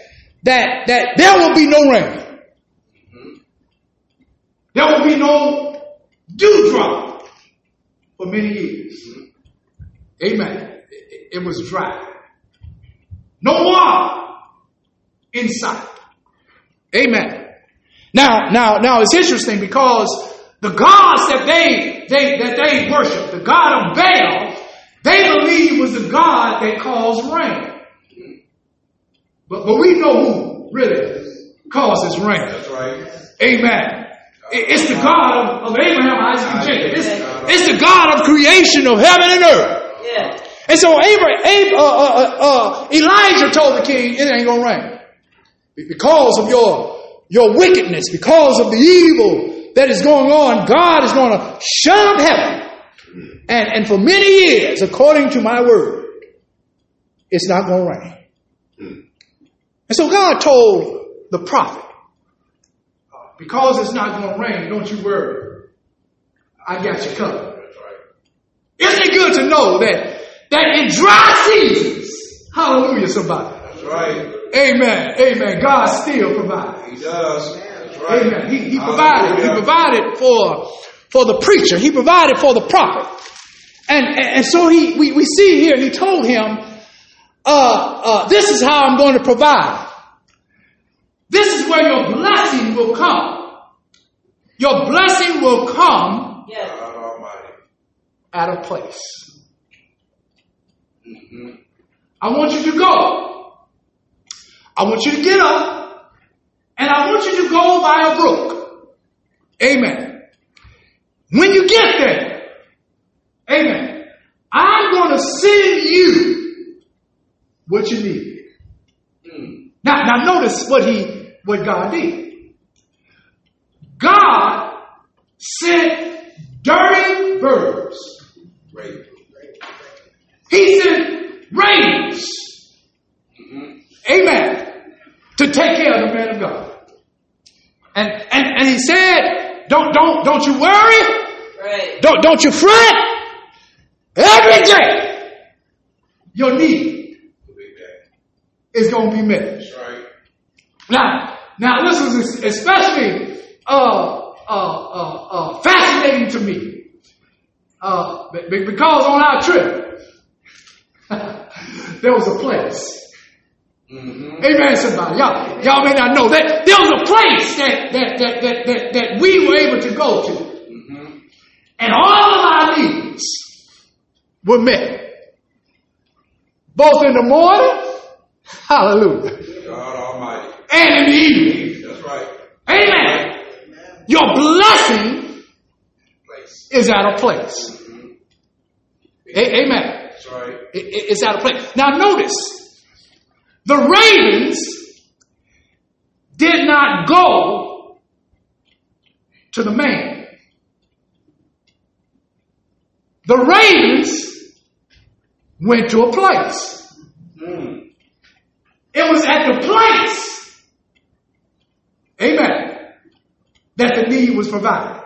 that, 0.44 0.86
that 0.86 1.16
there 1.16 1.38
will 1.38 1.54
be 1.54 1.66
no 1.66 1.90
rain. 1.90 2.20
There 4.74 4.86
will 4.86 5.04
be 5.04 5.16
no 5.16 5.82
dewdrop 6.36 7.26
for 8.16 8.26
many 8.26 8.52
years. 8.52 9.08
Amen. 10.22 10.82
It, 10.90 11.28
it 11.38 11.44
was 11.44 11.68
dry. 11.68 12.06
No 13.40 13.64
water 13.64 14.29
in 15.32 15.48
sight. 15.48 15.86
Amen. 16.94 17.46
Now, 18.12 18.50
now, 18.50 18.78
now 18.78 19.00
it's 19.02 19.14
interesting 19.14 19.60
because 19.60 20.08
the 20.60 20.70
gods 20.70 21.28
that 21.28 21.44
they, 21.46 22.06
they 22.08 22.38
that 22.38 22.56
they 22.56 22.90
worship, 22.90 23.30
the 23.30 23.40
god 23.44 23.90
of 23.90 23.96
Baal, 23.96 24.56
they 25.04 25.28
believe 25.28 25.80
was 25.80 25.92
the 25.94 26.08
god 26.10 26.62
that 26.62 26.80
caused 26.80 27.32
rain. 27.32 27.80
But, 29.48 29.66
but 29.66 29.78
we 29.78 29.98
know 29.98 30.12
who 30.12 30.70
really 30.72 31.52
causes 31.72 32.18
rain. 32.18 32.46
That's 32.48 32.68
right. 32.68 33.06
Amen. 33.42 34.06
It's 34.52 34.88
the 34.88 34.94
God 34.96 35.62
of, 35.62 35.70
of 35.70 35.76
Abraham, 35.78 36.18
Isaac, 36.18 36.54
and 36.54 36.66
Jacob. 36.66 36.98
It's, 36.98 37.06
it's 37.48 37.72
the 37.72 37.78
God 37.78 38.18
of 38.18 38.24
creation 38.26 38.86
of 38.86 38.98
heaven 38.98 39.30
and 39.30 39.42
earth. 39.44 39.92
Yeah. 40.02 40.46
And 40.68 40.78
so 40.78 41.00
Abraham, 41.02 41.44
Ab- 41.44 41.74
uh, 41.74 41.78
uh, 41.78 42.36
uh, 42.40 42.88
Elijah 42.92 43.50
told 43.50 43.78
the 43.78 43.82
king, 43.82 44.14
it 44.14 44.32
ain't 44.32 44.44
gonna 44.44 44.62
rain. 44.62 44.99
Because 45.88 46.38
of 46.38 46.48
your, 46.48 46.98
your 47.28 47.56
wickedness, 47.56 48.10
because 48.10 48.60
of 48.60 48.70
the 48.70 48.78
evil 48.78 49.72
that 49.74 49.90
is 49.90 50.02
going 50.02 50.30
on, 50.30 50.66
God 50.66 51.04
is 51.04 51.12
gonna 51.12 51.58
shut 51.60 51.96
up 51.96 52.20
heaven. 52.20 52.70
And, 53.48 53.68
and 53.72 53.88
for 53.88 53.98
many 53.98 54.46
years, 54.46 54.82
according 54.82 55.30
to 55.30 55.40
my 55.40 55.60
word, 55.60 56.06
it's 57.30 57.48
not 57.48 57.66
gonna 57.66 57.88
rain. 57.88 58.16
And 58.78 59.96
so 59.96 60.08
God 60.08 60.40
told 60.40 61.06
the 61.30 61.40
prophet, 61.40 61.84
because 63.38 63.78
it's 63.78 63.92
not 63.92 64.20
gonna 64.20 64.38
rain, 64.38 64.68
don't 64.68 64.90
you 64.90 65.02
worry. 65.02 65.68
I 66.66 66.82
got 66.84 67.04
you 67.08 67.16
covered. 67.16 67.58
Isn't 68.78 69.02
it 69.02 69.12
good 69.12 69.34
to 69.34 69.48
know 69.48 69.78
that 69.78 70.20
that 70.50 70.78
in 70.78 70.88
dry 70.88 71.34
seasons, 71.46 72.48
hallelujah, 72.54 73.08
somebody. 73.08 73.59
That's 73.80 73.92
right. 73.92 74.34
Amen. 74.54 75.14
Amen. 75.18 75.60
God 75.62 75.86
still 75.86 76.34
provides. 76.34 76.90
He 76.90 77.00
does. 77.02 77.56
That's 77.56 77.98
right. 77.98 78.26
Amen. 78.26 78.50
He, 78.50 78.70
he 78.70 78.78
provided. 78.78 79.42
He 79.44 79.48
provided 79.50 80.18
for 80.18 80.68
for 81.10 81.24
the 81.24 81.38
preacher. 81.40 81.78
He 81.78 81.90
provided 81.90 82.38
for 82.38 82.54
the 82.54 82.60
prophet. 82.62 83.06
And 83.88 84.06
and, 84.06 84.18
and 84.36 84.44
so 84.46 84.68
he 84.68 84.98
we, 84.98 85.12
we 85.12 85.24
see 85.24 85.60
here, 85.60 85.76
he 85.78 85.90
told 85.90 86.24
him, 86.26 86.58
uh, 87.44 88.02
uh, 88.04 88.28
this 88.28 88.50
is 88.50 88.62
how 88.62 88.82
I'm 88.84 88.96
going 88.98 89.16
to 89.18 89.24
provide. 89.24 89.88
This 91.30 91.60
is 91.60 91.68
where 91.70 91.82
your 91.86 92.12
blessing 92.16 92.74
will 92.74 92.94
come. 92.96 93.36
Your 94.58 94.86
blessing 94.86 95.40
will 95.40 95.68
come 95.68 96.44
Yes. 96.48 96.68
God 96.78 96.96
Almighty. 96.96 97.54
at 98.32 98.48
a 98.58 98.60
place. 98.62 99.00
Mm-hmm. 101.06 101.50
I 102.20 102.28
want 102.36 102.52
you 102.52 102.72
to 102.72 102.78
go. 102.78 103.39
I 104.80 104.84
want 104.84 105.04
you 105.04 105.12
to 105.12 105.22
get 105.22 105.38
up. 105.38 106.16
And 106.78 106.88
I 106.88 107.12
want 107.12 107.22
you 107.26 107.42
to 107.44 107.50
go 107.50 107.82
by 107.82 108.12
a 108.12 108.16
brook. 108.16 108.96
Amen. 109.62 110.22
When 111.30 111.52
you 111.52 111.68
get 111.68 111.98
there, 111.98 112.42
amen, 113.50 114.06
I'm 114.50 114.90
going 114.90 115.10
to 115.10 115.22
send 115.22 115.82
you 115.82 116.82
what 117.68 117.90
you 117.90 118.02
need. 118.02 118.38
Mm. 119.30 119.70
Now, 119.84 120.00
now 120.04 120.24
notice 120.24 120.66
what 120.66 120.86
he, 120.86 121.34
what 121.44 121.62
God 121.62 121.90
did. 121.90 122.54
God 123.98 124.82
sent 125.36 126.32
dirty 126.62 127.38
birds. 127.38 128.32
He 130.50 130.80
sent 130.80 131.46
rains. 131.52 132.26
Mm-hmm. 133.38 133.78
Amen. 134.10 134.69
To 135.40 135.46
take 135.50 135.76
care 135.78 135.94
of 135.94 136.08
the 136.10 136.14
man 136.14 136.28
of 136.34 136.38
God. 136.40 136.70
And, 137.94 138.08
and, 138.30 138.46
and 138.58 138.68
he 138.68 138.78
said, 138.78 139.64
don't, 139.70 139.90
don't, 139.94 140.22
don't 140.22 140.44
you 140.46 140.52
worry. 140.60 141.02
Right. 141.62 141.98
Don't, 142.02 142.22
don't 142.22 142.44
you 142.44 142.50
fret. 142.52 142.94
Every 144.16 144.62
day, 144.64 145.30
your 146.34 146.58
need 146.58 147.16
The 147.46 147.52
big 147.54 147.74
day. 147.78 148.80
is 148.80 148.90
going 148.90 149.10
to 149.12 149.16
be 149.16 149.22
met. 149.22 149.60
That's 149.60 149.74
right. 149.78 150.04
Now, 150.90 151.38
now 151.58 151.84
this 151.90 152.00
is 152.02 152.44
especially 152.44 153.40
uh, 153.66 153.72
uh, 153.72 154.32
uh, 154.46 155.26
uh, 155.30 155.58
fascinating 155.62 156.28
to 156.32 156.40
me 156.40 156.84
uh, 157.80 158.30
be- 158.32 158.48
be- 158.50 158.64
because 158.66 159.04
on 159.06 159.22
our 159.22 159.40
trip 159.40 160.02
there 162.02 162.12
was 162.12 162.28
a 162.28 162.38
place. 162.40 163.09
Mm-hmm. 163.90 164.44
Amen, 164.44 164.76
somebody. 164.76 165.18
Y'all, 165.18 165.62
y'all 165.64 165.84
may 165.84 165.92
not 165.94 166.14
know 166.14 166.28
that 166.28 166.64
there 166.64 166.76
was 166.78 166.92
a 167.02 167.04
place 167.04 167.56
that 167.56 167.92
that, 167.92 168.18
that, 168.18 168.42
that, 168.42 168.66
that 168.66 168.92
that 168.92 169.20
we 169.20 169.48
were 169.48 169.56
able 169.56 169.80
to 169.82 169.94
go 169.94 170.22
to, 170.28 170.32
Mm-hmm. 170.70 171.18
and 171.80 171.92
all 171.92 172.34
of 172.38 172.44
our 172.46 172.76
needs 172.78 173.24
were 174.44 174.60
met, 174.60 175.34
both 176.76 177.02
in 177.04 177.14
the 177.14 177.22
morning, 177.22 178.00
hallelujah, 178.44 179.64
God 179.66 179.96
Almighty. 179.96 180.54
and 180.72 180.90
in 180.94 181.04
the 181.06 181.16
evening. 181.16 181.88
That's 181.88 182.02
right. 182.06 182.28
Amen. 182.68 183.44
Your 184.06 184.22
blessing 184.34 185.42
Place. 186.26 186.68
is 186.72 186.88
at 186.88 187.04
a 187.14 187.16
place. 187.18 187.70
Mm-hmm. 187.70 188.06
A- 189.34 189.56
amen. 189.62 190.08
That's 190.10 190.26
right. 190.30 190.54
It- 190.74 190.86
it- 190.86 191.10
it's 191.10 191.22
at 191.24 191.36
a 191.36 191.40
place. 191.40 191.74
Now 191.76 191.96
notice, 191.96 192.59
the 193.66 193.76
ravens 193.76 194.58
did 196.36 196.66
not 196.66 197.06
go 197.08 198.00
to 199.52 199.62
the 199.62 199.70
man. 199.70 200.26
The 203.26 203.36
ravens 203.36 204.30
went 205.60 205.90
to 205.90 206.02
a 206.02 206.12
place. 206.12 206.98
It 208.92 209.08
was 209.08 209.24
at 209.24 209.46
the 209.46 209.66
place, 209.66 210.62
amen, 212.20 212.94
that 213.76 213.94
the 213.94 214.02
need 214.08 214.36
was 214.36 214.48
provided. 214.48 215.00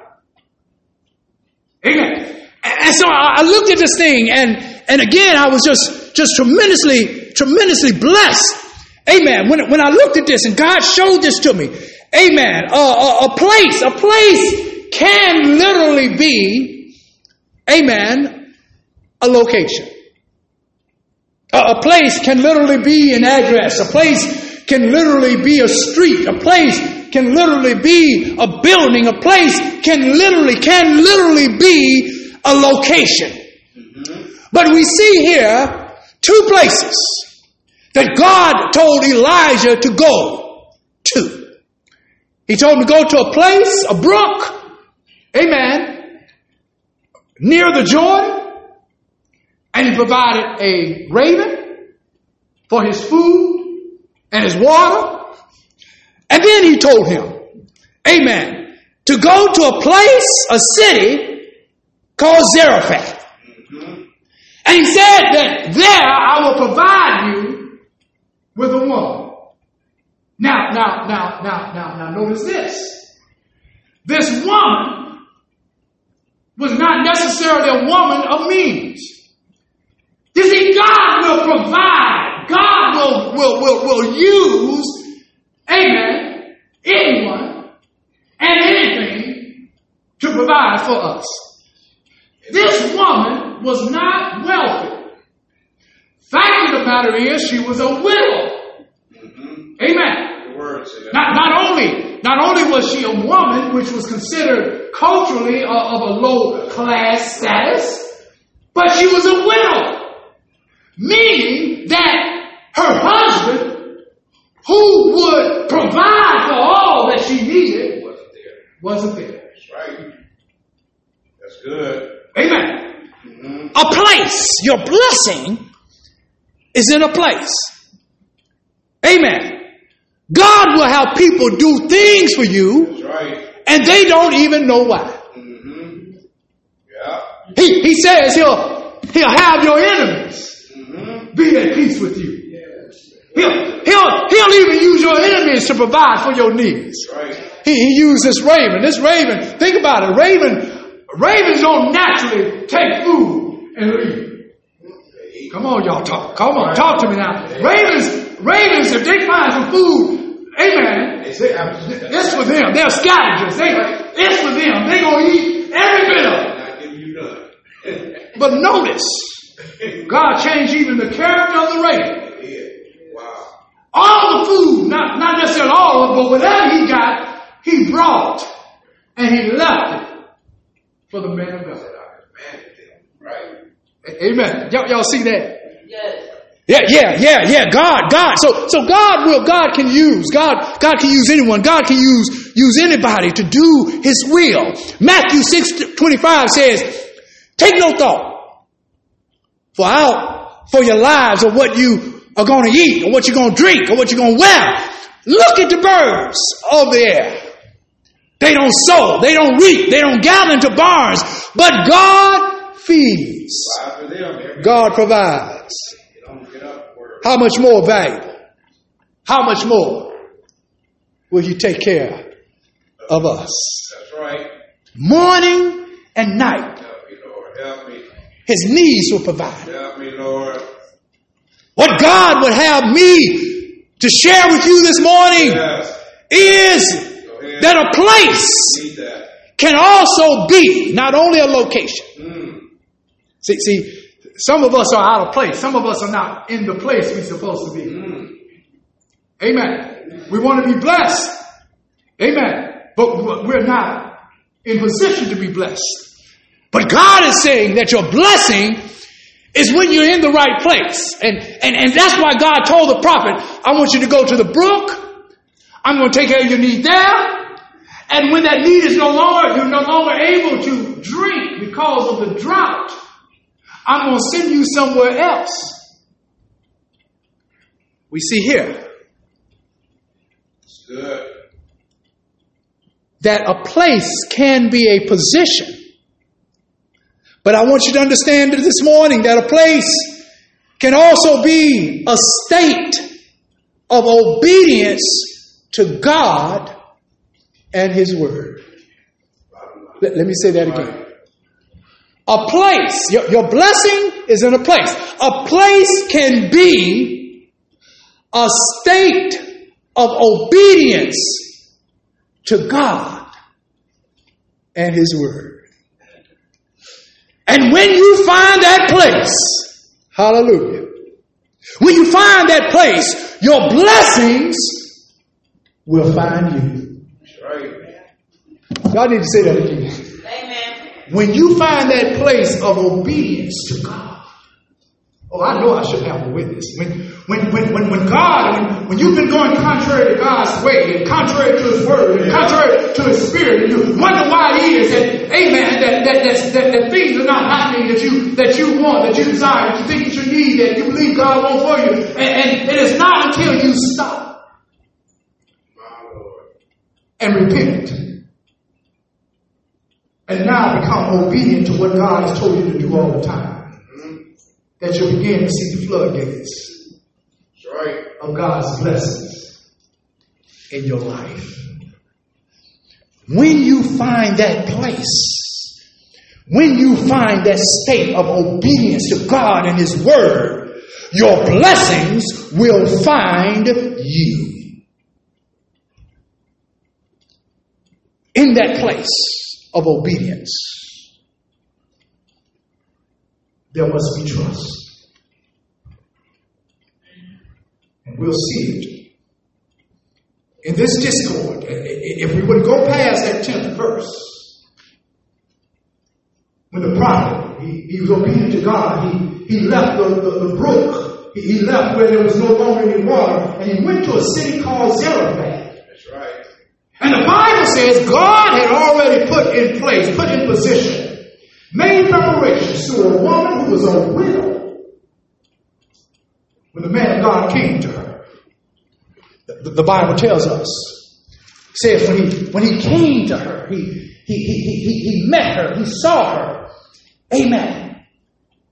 Amen. 1.87 2.49
And 2.65 2.95
so 2.95 3.05
I 3.07 3.43
looked 3.43 3.71
at 3.71 3.79
this 3.79 3.99
thing, 3.99 4.31
and 4.31 4.57
and 4.89 5.03
again 5.03 5.37
I 5.37 5.49
was 5.49 5.63
just 5.63 6.17
just 6.17 6.33
tremendously 6.37 7.24
tremendously 7.35 7.93
blessed. 7.93 8.57
Amen. 9.09 9.49
When 9.49 9.71
when 9.71 9.81
I 9.81 9.91
looked 9.91 10.17
at 10.17 10.27
this, 10.27 10.45
and 10.45 10.57
God 10.57 10.81
showed 10.81 11.23
this 11.23 11.41
to 11.41 11.53
me, 11.53 11.67
Amen. 12.15 12.65
A, 12.71 12.77
a, 12.77 13.19
a 13.27 13.37
place, 13.37 13.83
a 13.83 13.91
place 13.91 14.89
can 14.93 15.59
literally 15.59 16.17
be, 16.17 16.97
Amen, 17.69 18.55
a 19.21 19.27
location. 19.29 19.89
A, 21.53 21.59
a 21.59 21.83
place 21.83 22.21
can 22.21 22.41
literally 22.41 22.83
be 22.83 23.15
an 23.15 23.25
address. 23.25 23.81
A 23.81 23.91
place 23.91 24.65
can 24.67 24.93
literally 24.93 25.43
be 25.43 25.61
a 25.61 25.69
street. 25.69 26.27
A 26.27 26.39
place 26.39 26.79
can 27.11 27.35
literally 27.35 27.75
be 27.75 28.37
a 28.39 28.61
building. 28.63 29.07
A 29.07 29.21
place 29.21 29.59
can 29.83 30.01
literally, 30.03 30.57
can 30.57 30.97
literally 30.97 31.59
be 31.59 32.39
a 32.45 32.55
location. 32.55 33.31
Mm-hmm. 33.77 34.33
But 34.53 34.73
we 34.73 34.85
see 34.85 35.23
here 35.23 35.91
two 36.21 36.45
places. 36.49 37.24
That 37.95 38.17
God 38.17 38.73
told 38.73 39.05
Elijah 39.05 39.77
to 39.81 39.95
go 39.95 40.75
to. 41.15 41.55
He 42.47 42.57
told 42.57 42.79
him 42.79 42.87
to 42.87 42.93
go 42.93 43.05
to 43.05 43.19
a 43.21 43.33
place, 43.33 43.87
a 43.89 43.95
brook, 43.95 44.63
amen, 45.35 46.21
near 47.39 47.73
the 47.73 47.85
Jordan, 47.85 48.53
and 49.73 49.89
he 49.89 49.95
provided 49.95 50.61
a 50.61 51.09
raven 51.11 51.95
for 52.69 52.85
his 52.85 53.03
food 53.03 53.99
and 54.31 54.45
his 54.45 54.57
water. 54.57 55.39
And 56.29 56.43
then 56.43 56.65
he 56.65 56.79
told 56.79 57.07
him, 57.07 57.69
amen, 58.07 58.77
to 59.07 59.19
go 59.19 59.53
to 59.53 59.63
a 59.63 59.81
place, 59.81 60.47
a 60.51 60.59
city 60.59 61.51
called 62.17 62.45
Zarephath. 62.55 63.25
And 64.67 64.79
he 64.79 64.85
said 64.85 65.21
that 65.33 65.73
there 65.73 66.09
I 66.09 66.41
will 66.43 66.67
provide 66.67 67.35
you 67.35 67.54
with 68.57 68.71
a 68.71 68.79
woman. 68.79 69.31
Now, 70.39 70.71
now, 70.73 71.07
now, 71.07 71.41
now, 71.43 71.73
now, 71.73 71.97
now, 71.97 72.11
notice 72.11 72.45
this. 72.45 73.17
This 74.05 74.45
woman 74.45 75.27
was 76.59 76.79
not 76.79 77.05
necessarily 77.05 77.69
a 77.69 77.85
woman 77.89 78.23
of 78.31 78.49
means. 78.49 79.01
You 80.35 80.43
see, 80.45 80.75
God 80.75 81.23
will 81.23 81.45
provide. 81.45 82.47
God 82.49 82.97
will, 82.97 83.33
will, 83.35 83.63
will, 83.63 83.85
will 83.85 84.15
use, 84.17 85.23
amen, 85.71 86.57
anyone 86.85 87.71
and 88.39 88.61
anything 88.61 89.71
to 90.21 90.33
provide 90.33 90.81
for 90.85 91.03
us. 91.03 91.27
This 92.53 92.95
woman 92.95 93.63
was 93.63 93.91
not 93.91 94.45
wealthy. 94.45 95.04
Fact 96.35 96.75
of 96.75 96.81
the 96.81 96.85
matter 96.85 97.15
is, 97.15 97.49
she 97.49 97.61
was 97.61 97.79
a 97.79 98.03
widow. 98.03 98.65
Amen. 99.81 100.51
The 100.51 100.59
word 100.59 100.89
said. 100.89 101.13
Not, 101.13 101.35
not 101.37 101.71
only, 101.71 102.21
not 102.25 102.43
only 102.43 102.73
was 102.73 102.91
she 102.93 103.05
a 103.05 103.11
woman, 103.25 103.75
which 103.75 103.93
was 103.93 104.09
considered 104.09 104.93
culturally 104.93 105.63
of, 105.63 105.71
of 105.71 106.01
a 106.01 106.13
low 106.15 106.69
class 106.71 107.39
status, 107.39 108.27
but 108.73 108.91
she 108.99 109.07
was 109.07 109.25
a 109.27 109.47
widow. 109.47 110.01
Meaning 110.99 111.89
that 111.89 112.51
her 112.75 113.01
husband, 113.01 114.01
who 114.67 115.15
would 115.15 115.69
provide 115.69 116.49
for 116.49 116.55
all 116.55 117.11
that 117.11 117.25
she 117.29 117.43
needed, 117.43 118.03
wasn't 118.03 118.33
there. 118.33 118.57
wasn't 118.83 119.17
there. 119.17 119.51
That's 119.53 119.71
right. 119.73 120.15
That's 121.41 121.63
good. 121.63 122.11
Amen. 122.37 123.11
Mm-hmm. 123.25 123.67
A 123.77 123.95
place, 123.95 124.49
your 124.65 124.79
blessing 124.85 125.71
is 126.75 126.91
in 126.95 127.03
a 127.03 127.13
place. 127.13 127.53
Amen. 129.07 129.53
God 130.33 130.77
will 130.77 130.85
have 130.89 131.17
people 131.17 131.57
do 131.57 131.89
things 131.89 132.35
for 132.35 132.45
you 132.45 133.07
right. 133.07 133.47
and 133.67 133.85
they 133.85 134.05
don't 134.05 134.35
even 134.35 134.67
know 134.67 134.85
why. 134.85 135.11
Mm-hmm. 135.37 136.17
Yeah. 136.91 137.21
He, 137.57 137.83
he 137.83 137.95
says 138.03 138.35
he'll, 138.35 139.01
he'll 139.13 139.29
have 139.29 139.63
your 139.65 139.79
enemies 139.79 140.51
Mm-hmm. 140.75 141.35
be 141.35 141.57
at 141.57 141.75
peace 141.75 142.01
with 142.01 142.17
you. 142.19 142.45
He'll, 143.35 143.51
he'll, 143.85 144.29
he'll 144.29 144.55
even 144.55 144.81
use 144.81 145.01
your 145.03 145.19
enemies 145.19 145.67
to 145.67 145.75
provide 145.75 146.23
for 146.23 146.33
your 146.33 146.55
needs. 146.55 147.09
Right. 147.13 147.35
He, 147.65 147.75
he 147.75 147.97
used 147.99 148.25
this 148.25 148.41
raven. 148.41 148.81
This 148.83 148.99
raven, 149.01 149.59
think 149.59 149.77
about 149.79 150.11
it. 150.13 150.17
Raven, 150.17 151.05
ravens 151.17 151.61
don't 151.61 151.93
naturally 151.93 152.67
take 152.67 153.03
food 153.05 153.73
and 153.77 153.91
leave. 153.91 154.24
Come 155.55 155.67
on, 155.67 155.85
y'all 155.85 156.03
talk. 156.03 156.35
Come 156.35 156.57
on, 156.57 156.75
talk 156.75 156.99
to 156.99 157.09
me 157.09 157.15
now. 157.15 157.47
Ravens, 157.63 158.11
ravens, 158.41 158.91
if 158.91 159.05
they 159.05 159.25
find 159.25 159.53
some 159.53 159.71
food, 159.71 160.51
amen, 160.59 161.23
They 161.23 161.31
it's 161.31 162.35
for 162.35 162.43
them. 162.43 162.75
They're 162.75 162.91
scavengers. 162.91 163.57
They, 163.57 163.71
it's 164.19 164.43
for 164.43 164.51
them. 164.51 164.89
They're 164.91 165.01
going 165.01 165.27
to 165.27 165.31
eat 165.31 165.71
every 165.71 166.09
bit 166.11 166.27
of 166.27 166.35
it. 166.35 166.59
not 166.59 166.81
giving 166.81 166.99
you 166.99 167.15
none. 167.15 168.17
But 168.37 168.55
notice, 168.55 169.07
God 170.09 170.43
changed 170.43 170.75
even 170.75 170.99
the 170.99 171.15
character 171.15 171.57
of 171.57 171.69
the 171.73 171.83
raven. 171.87 173.15
Wow. 173.15 173.55
All 173.95 174.41
the 174.41 174.47
food, 174.47 174.89
not, 174.89 175.21
not 175.21 175.39
necessarily 175.39 175.71
all 175.73 176.03
of 176.03 176.11
it, 176.11 176.15
but 176.21 176.31
whatever 176.33 176.69
he 176.75 176.89
got, 176.89 177.43
he 177.63 177.93
brought 177.93 178.45
and 179.17 179.33
he 179.33 179.53
left 179.53 180.03
it 180.03 180.27
for 181.13 181.21
the 181.21 181.29
man 181.29 181.61
of 181.61 181.65
God. 181.65 181.91
Right. 183.21 183.64
Amen. 184.09 184.69
Y'all, 184.71 184.89
y'all 184.89 185.05
see 185.05 185.23
that? 185.23 185.61
Yes. 185.89 186.31
Yeah, 186.67 186.81
yeah, 186.89 187.21
yeah, 187.21 187.49
yeah. 187.49 187.65
God, 187.71 188.11
God. 188.11 188.37
So, 188.37 188.69
so 188.69 188.87
God 188.87 189.27
will, 189.27 189.45
God 189.45 189.75
can 189.75 189.89
use, 189.89 190.31
God, 190.33 190.81
God 190.81 190.99
can 190.99 191.11
use 191.11 191.29
anyone. 191.31 191.61
God 191.61 191.85
can 191.87 191.99
use, 191.99 192.53
use 192.57 192.79
anybody 192.81 193.31
to 193.33 193.43
do 193.45 194.01
His 194.03 194.25
will. 194.27 194.73
Matthew 194.99 195.43
6, 195.43 195.95
25 195.95 196.49
says, 196.49 197.11
take 197.59 197.75
no 197.79 197.97
thought 197.97 198.65
for 199.75 199.87
out, 199.87 200.71
for 200.71 200.83
your 200.83 200.97
lives 200.97 201.45
or 201.45 201.53
what 201.53 201.77
you 201.77 202.23
are 202.37 202.47
going 202.47 202.65
to 202.65 202.79
eat 202.79 203.05
or 203.05 203.13
what 203.13 203.27
you're 203.27 203.37
going 203.37 203.55
to 203.55 203.57
drink 203.57 203.91
or 203.91 203.97
what 203.97 204.11
you're 204.11 204.21
going 204.21 204.37
to 204.37 204.41
wear. 204.41 204.91
Look 205.27 205.59
at 205.59 205.69
the 205.69 205.79
birds 205.79 206.39
of 206.73 206.93
the 206.93 207.01
air. 207.01 207.41
They 208.41 208.55
don't 208.55 208.73
sow, 208.73 209.21
they 209.21 209.35
don't 209.35 209.57
reap, 209.59 209.91
they 209.91 210.01
don't 210.01 210.23
gather 210.23 210.55
into 210.55 210.75
barns, 210.75 211.23
but 211.55 211.89
God 211.89 212.54
feeds. 212.87 213.69
God 214.63 214.95
provides. 214.95 215.75
You. 216.27 216.71
How 217.25 217.37
much 217.37 217.59
more 217.59 217.85
valuable? 217.87 218.35
How 219.27 219.45
much 219.45 219.65
more 219.65 220.13
will 221.31 221.43
He 221.43 221.55
take 221.55 221.81
care 221.81 222.33
of 223.09 223.25
us? 223.25 223.93
Morning 224.97 225.87
and 226.15 226.39
night. 226.39 226.81
His 228.47 228.67
needs 228.69 229.11
will 229.11 229.25
provide. 229.25 229.69
What 231.75 232.01
God 232.01 232.43
would 232.43 232.53
have 232.53 232.85
me 232.93 233.85
to 233.99 234.09
share 234.09 234.49
with 234.49 234.67
you 234.67 234.83
this 234.83 235.01
morning 235.01 235.49
is 236.31 236.91
that 237.63 237.77
a 237.77 237.97
place 237.97 238.53
can 239.57 239.75
also 239.77 240.47
be 240.47 240.93
not 240.93 241.15
only 241.15 241.41
a 241.41 241.47
location. 241.47 242.07
See, 243.45 243.59
see, 243.61 244.11
some 244.39 244.65
of 244.65 244.75
us 244.75 244.93
are 244.93 245.03
out 245.03 245.29
of 245.29 245.35
place. 245.35 245.59
Some 245.59 245.77
of 245.77 245.85
us 245.85 246.03
are 246.03 246.11
not 246.11 246.51
in 246.51 246.67
the 246.67 246.75
place 246.75 247.11
we're 247.13 247.23
supposed 247.23 247.73
to 247.73 247.79
be. 247.79 247.91
Mm. 247.91 248.31
Amen. 249.43 250.27
We 250.31 250.39
want 250.39 250.65
to 250.65 250.75
be 250.75 250.81
blessed. 250.81 251.43
Amen. 252.21 252.81
But 252.97 253.45
we're 253.45 253.67
not 253.67 254.19
in 254.65 254.79
position 254.79 255.29
to 255.29 255.37
be 255.37 255.53
blessed. 255.53 256.23
But 256.71 256.91
God 256.91 257.25
is 257.25 257.43
saying 257.43 257.77
that 257.77 257.93
your 257.93 258.11
blessing 258.11 258.81
is 259.55 259.73
when 259.73 259.93
you're 259.93 260.09
in 260.09 260.21
the 260.21 260.31
right 260.31 260.61
place. 260.61 261.15
And, 261.23 261.39
and, 261.39 261.77
and 261.77 261.93
that's 261.93 262.21
why 262.21 262.35
God 262.35 262.65
told 262.65 262.91
the 262.91 263.01
prophet, 263.01 263.45
I 263.65 263.73
want 263.79 263.93
you 263.93 264.01
to 264.01 264.07
go 264.07 264.25
to 264.25 264.37
the 264.37 264.45
brook. 264.45 265.01
I'm 265.85 265.99
going 265.99 266.11
to 266.11 266.19
take 266.19 266.29
care 266.31 266.41
of 266.41 266.51
your 266.51 266.59
need 266.59 266.83
there. 266.83 267.35
And 268.11 268.33
when 268.33 268.45
that 268.45 268.61
need 268.61 268.85
is 268.85 268.97
no 268.97 269.11
longer, 269.11 269.57
you're 269.57 269.69
no 269.69 269.83
longer 269.83 270.13
able 270.13 270.63
to 270.63 271.03
drink 271.03 271.61
because 271.61 272.13
of 272.13 272.29
the 272.29 272.41
drought, 272.41 272.91
I'm 273.87 274.11
going 274.11 274.19
to 274.19 274.37
send 274.37 274.51
you 274.51 274.65
somewhere 274.65 275.19
else. 275.19 275.81
We 278.11 278.21
see 278.21 278.41
here 278.41 278.91
that 283.21 283.49
a 283.49 283.65
place 283.65 284.11
can 284.31 284.71
be 284.71 284.89
a 284.89 285.09
position. 285.09 285.67
But 287.43 287.55
I 287.55 287.65
want 287.65 287.85
you 287.85 287.93
to 287.95 288.01
understand 288.01 288.53
this 288.53 288.83
morning 288.83 289.23
that 289.23 289.45
a 289.45 289.49
place 289.49 289.91
can 290.79 290.95
also 290.95 291.43
be 291.43 292.05
a 292.07 292.17
state 292.17 292.95
of 293.91 294.05
obedience 294.07 295.67
to 295.73 295.99
God 295.99 296.75
and 297.73 297.93
His 297.93 298.15
Word. 298.15 298.63
Let, 300.01 300.17
let 300.17 300.27
me 300.27 300.35
say 300.35 300.51
that 300.53 300.69
again. 300.69 301.04
A 302.27 302.47
place, 302.49 303.13
your, 303.13 303.31
your 303.31 303.51
blessing 303.51 304.23
is 304.29 304.43
in 304.43 304.55
a 304.55 304.59
place. 304.59 304.95
A 305.21 305.47
place 305.47 306.09
can 306.11 306.51
be 306.51 307.51
a 308.33 308.49
state 308.81 309.35
of 309.95 310.11
obedience 310.11 311.71
to 312.47 312.67
God 312.69 313.31
and 314.75 314.95
His 314.95 315.15
Word. 315.21 315.69
And 317.47 317.73
when 317.73 317.91
you 317.91 318.27
find 318.27 318.63
that 318.63 318.89
place, 318.91 319.95
hallelujah, 320.11 320.87
when 321.81 321.95
you 321.95 322.11
find 322.11 322.49
that 322.49 322.71
place, 322.71 323.43
your 323.43 323.69
blessings 323.71 324.57
will 325.85 326.13
find 326.13 326.53
you. 326.53 326.85
God 328.93 329.11
need 329.11 329.23
to 329.23 329.29
say 329.29 329.43
that 329.43 329.57
again. 329.57 330.04
When 331.11 331.35
you 331.35 331.59
find 331.59 331.91
that 331.91 332.17
place 332.17 332.63
of 332.63 332.79
obedience 332.79 333.55
to 333.69 333.83
God, 333.83 334.27
oh, 335.31 335.43
I 335.43 335.61
know 335.61 335.75
I 335.75 335.83
should 335.83 336.03
have 336.03 336.27
a 336.27 336.31
witness. 336.31 336.77
When, 336.79 337.13
when, 337.27 337.53
when, 337.53 337.75
when, 337.75 337.91
when 337.91 338.07
God, 338.07 338.55
when, 338.55 338.89
when 338.89 338.99
you've 338.99 339.17
been 339.17 339.29
going 339.29 339.57
contrary 339.57 340.15
to 340.15 340.19
God's 340.19 340.65
way 340.65 340.97
and 340.97 341.07
contrary 341.07 341.59
to 341.59 341.63
His 341.63 341.87
word 341.87 342.21
and 342.21 342.31
contrary 342.31 342.95
to 342.95 343.03
His 343.03 343.29
spirit, 343.29 343.65
and 343.65 343.73
you 343.73 344.01
wonder 344.01 344.31
why 344.31 344.57
it 344.57 344.81
is 344.81 344.91
that, 344.93 345.33
amen, 345.33 345.81
that, 345.81 346.05
that, 346.05 346.25
that, 346.25 346.53
that, 346.55 346.73
that 346.73 346.91
things 346.91 347.21
are 347.21 347.25
not 347.25 347.51
happening 347.51 347.89
that 347.89 348.03
you, 348.03 348.35
that 348.37 348.57
you 348.57 348.81
want, 348.83 349.07
that 349.07 349.19
you 349.19 349.25
desire, 349.25 349.73
that 349.73 349.81
you 349.81 349.87
think 349.87 350.05
that 350.07 350.15
you 350.15 350.33
need, 350.33 350.61
that 350.61 350.79
you 350.79 350.85
believe 350.85 351.17
God 351.17 351.45
wants 351.45 351.63
for 351.65 351.79
you. 351.85 352.05
And, 352.05 352.21
and 352.21 352.69
it 352.71 352.77
is 352.77 352.99
not 352.99 353.27
until 353.27 353.63
you 353.63 353.75
stop 353.75 354.25
and 357.21 357.35
repent 357.35 358.14
and 360.29 360.47
now 360.47 360.81
become 360.81 361.25
obedient 361.25 361.67
to 361.67 361.75
what 361.79 361.95
God 361.97 362.29
has 362.29 362.39
told 362.39 362.59
you 362.59 362.73
to 362.73 362.79
do 362.79 362.97
all 362.97 363.13
the 363.13 363.27
time, 363.27 363.83
mm-hmm. 363.97 364.17
that 364.81 364.99
you'll 364.99 365.13
begin 365.19 365.41
to 365.41 365.51
see 365.51 365.77
the 365.77 365.87
floodgates 365.87 367.01
right. 367.73 368.07
of 368.23 368.35
God's 368.35 368.81
blessings 368.81 369.73
in 370.71 370.85
your 370.85 371.01
life. 371.01 371.51
When 373.29 373.63
you 373.63 373.83
find 373.83 374.37
that 374.39 374.67
place, 374.69 375.83
when 376.47 376.79
you 376.79 376.97
find 377.09 377.47
that 377.47 377.59
state 377.59 378.15
of 378.15 378.27
obedience 378.27 379.11
to 379.11 379.27
God 379.27 379.67
and 379.67 379.79
His 379.79 380.05
Word, 380.05 380.83
your 381.13 381.45
blessings 381.45 382.53
will 382.53 383.03
find 383.03 383.67
you. 383.67 384.51
In 388.35 388.55
that 388.55 388.79
place 388.81 389.44
of 389.75 389.87
obedience, 389.87 390.53
There 393.75 393.89
must 393.89 394.13
be 394.17 394.31
trust. 394.31 395.09
And 398.07 398.19
we'll 398.19 398.33
see 398.33 398.79
it. 398.79 399.13
In 400.63 400.77
this 400.77 400.97
discord, 401.03 401.65
if 401.69 402.35
we 402.35 402.43
would 402.43 402.65
go 402.65 402.87
past 402.87 403.25
that 403.25 403.45
10th 403.45 403.77
verse, 403.77 404.65
when 406.71 406.83
the 406.83 406.97
prophet, 406.97 407.63
he, 407.63 407.83
he 407.91 408.01
was 408.01 408.11
obedient 408.13 408.53
to 408.53 408.63
God, 408.63 409.13
he, 409.13 409.45
he 409.47 409.61
left 409.61 409.99
the, 409.99 410.09
the, 410.09 410.49
the 410.49 410.57
brook, 410.57 411.33
he, 411.35 411.41
he 411.41 411.61
left 411.63 411.97
where 411.97 412.09
there 412.09 412.23
was 412.23 412.39
no 412.39 412.53
longer 412.53 412.91
any 412.91 413.05
water, 413.05 413.61
and 413.61 413.71
he 413.71 413.85
went 413.85 414.05
to 414.05 414.17
a 414.17 414.23
city 414.23 414.63
called 414.63 414.99
Zarephath. 415.01 415.85
That's 415.89 416.11
right. 416.13 416.47
And 417.05 417.13
the 417.13 417.27
Bible 417.27 417.67
says 417.67 418.09
God 418.09 418.49
had 418.59 418.71
already 418.71 419.27
put 419.29 419.55
in 419.55 419.79
place, 419.79 420.17
put 420.17 420.31
in 420.31 420.47
position, 420.47 421.29
made 421.75 422.09
preparations 422.09 422.87
to 422.87 423.03
a 423.03 423.23
woman 423.23 423.67
who 423.67 423.73
was 423.73 423.85
a 423.85 424.09
widow 424.09 424.79
when 426.73 426.83
the 426.83 426.89
man 426.89 427.19
of 427.19 427.23
God 427.23 427.53
came 427.53 427.79
to 427.81 427.89
her. 427.89 428.25
the, 429.47 429.71
the 429.71 429.83
Bible 429.83 430.15
tells 430.15 430.47
us, 430.47 431.29
says 431.75 432.09
when 432.09 432.31
he 432.31 432.47
when 432.53 432.63
he 432.65 432.81
came 432.81 433.27
to 433.27 433.37
her, 433.37 433.69
he 433.69 434.15
he, 434.25 434.37
he, 434.37 434.63
he, 434.63 435.11
he 435.11 435.29
met 435.29 435.57
her, 435.57 435.77
he 435.77 435.85
saw 435.85 436.37
her. 436.37 436.71
Amen. 437.35 438.07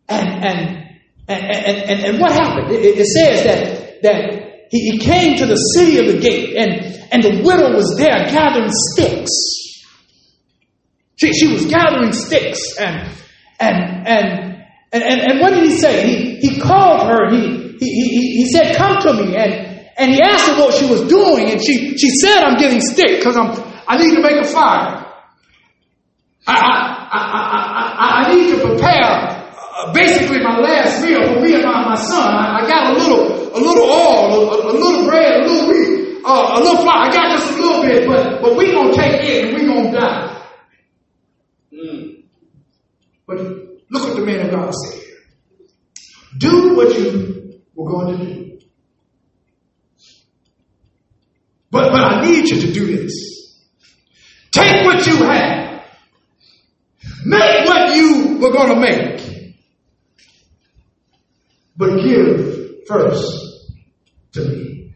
And 0.09 0.29
and 0.43 0.87
and 1.29 1.45
and, 1.45 1.91
and, 1.91 2.01
and 2.01 2.19
what 2.19 2.33
happened? 2.33 2.75
It, 2.75 2.99
it 2.99 3.07
says 3.09 3.45
that 3.45 4.03
that 4.03 4.52
he, 4.73 4.93
he 4.93 4.99
came 4.99 5.37
to 5.37 5.45
the 5.45 5.55
city 5.55 5.99
of 5.99 6.07
the 6.07 6.19
gate, 6.19 6.57
and 6.57 6.81
and 7.13 7.23
the 7.23 7.43
widow 7.45 7.77
was 7.77 7.95
there 7.99 8.25
gathering 8.33 8.71
sticks. 8.73 9.31
She, 11.17 11.33
she 11.35 11.53
was 11.53 11.67
gathering 11.67 12.13
sticks, 12.13 12.79
and 12.79 13.07
and 13.61 14.09
and 14.09 14.65
and, 14.93 15.03
and, 15.03 15.21
and 15.21 15.41
what 15.41 15.51
did 15.51 15.65
he 15.65 15.77
say? 15.79 16.09
He 16.09 16.37
he 16.49 16.59
called 16.61 17.07
her. 17.07 17.31
He 17.31 17.77
he 17.79 18.09
he, 18.09 18.37
he 18.39 18.51
said, 18.51 18.75
"Come 18.75 19.03
to 19.03 19.13
me." 19.13 19.37
And 19.37 19.53
and 19.99 20.11
he 20.11 20.23
asked 20.23 20.49
her 20.49 20.59
what 20.59 20.73
she 20.75 20.87
was 20.87 21.03
doing, 21.03 21.51
and 21.51 21.63
she 21.63 21.99
she 21.99 22.09
said, 22.09 22.39
"I'm 22.43 22.59
getting 22.59 22.81
stick 22.81 23.19
because 23.19 23.37
I 23.37 23.99
need 23.99 24.15
to 24.17 24.23
make 24.23 24.43
a 24.43 24.49
fire. 24.49 25.07
I, 26.47 26.55
I, 26.55 27.09
I, 27.13 28.25
I, 28.25 28.25
I 28.25 28.35
need 28.35 28.51
to 28.57 28.67
prepare 28.67 29.32
uh, 29.83 29.93
basically 29.93 30.39
my 30.43 30.59
last 30.59 31.03
meal 31.03 31.23
for 31.35 31.41
me 31.41 31.55
and 31.55 31.65
my, 31.65 31.85
my 31.85 31.95
son. 31.95 32.35
I, 32.35 32.63
I 32.63 32.69
got 32.69 32.95
a 32.95 32.99
little, 32.99 33.57
a 33.57 33.61
little 33.61 33.85
oil, 33.85 34.51
a, 34.51 34.73
a 34.73 34.75
little 34.79 35.07
bread, 35.07 35.43
a 35.43 35.45
little 35.47 35.69
wheat, 35.69 36.23
uh, 36.25 36.55
a 36.55 36.61
little 36.61 36.83
flour. 36.83 37.07
I 37.07 37.13
got 37.13 37.39
just 37.39 37.53
a 37.53 37.61
little 37.61 37.83
bit, 37.83 38.07
but, 38.07 38.43
but 38.43 38.57
we 38.57 38.73
gonna 38.73 38.95
take 38.95 39.23
it 39.23 39.45
and 39.45 39.55
we 39.57 39.67
gonna 39.67 39.93
die. 39.93 40.43
Mm. 41.73 42.25
But 43.27 43.39
look 43.39 44.09
what 44.09 44.17
the 44.17 44.23
man 44.23 44.47
of 44.47 44.51
God 44.51 44.73
said. 44.75 45.01
Do 46.39 46.77
what 46.77 46.99
you 46.99 47.61
were 47.75 47.91
going 47.91 48.19
to 48.19 48.25
do. 48.25 48.59
But, 51.71 51.91
but 51.91 52.01
I 52.01 52.25
need 52.27 52.49
you 52.49 52.61
to 52.61 52.73
do 52.73 52.97
this. 52.97 53.63
Take 54.51 54.85
what 54.85 55.07
you 55.07 55.17
have. 55.17 55.85
Make 57.25 57.67
what 57.67 57.95
you 57.97 58.39
were 58.39 58.53
going 58.53 58.69
to 58.69 58.81
make. 58.81 59.22
But 61.83 62.01
give 62.05 62.87
first 62.87 63.73
to 64.35 64.41
me. 64.41 64.95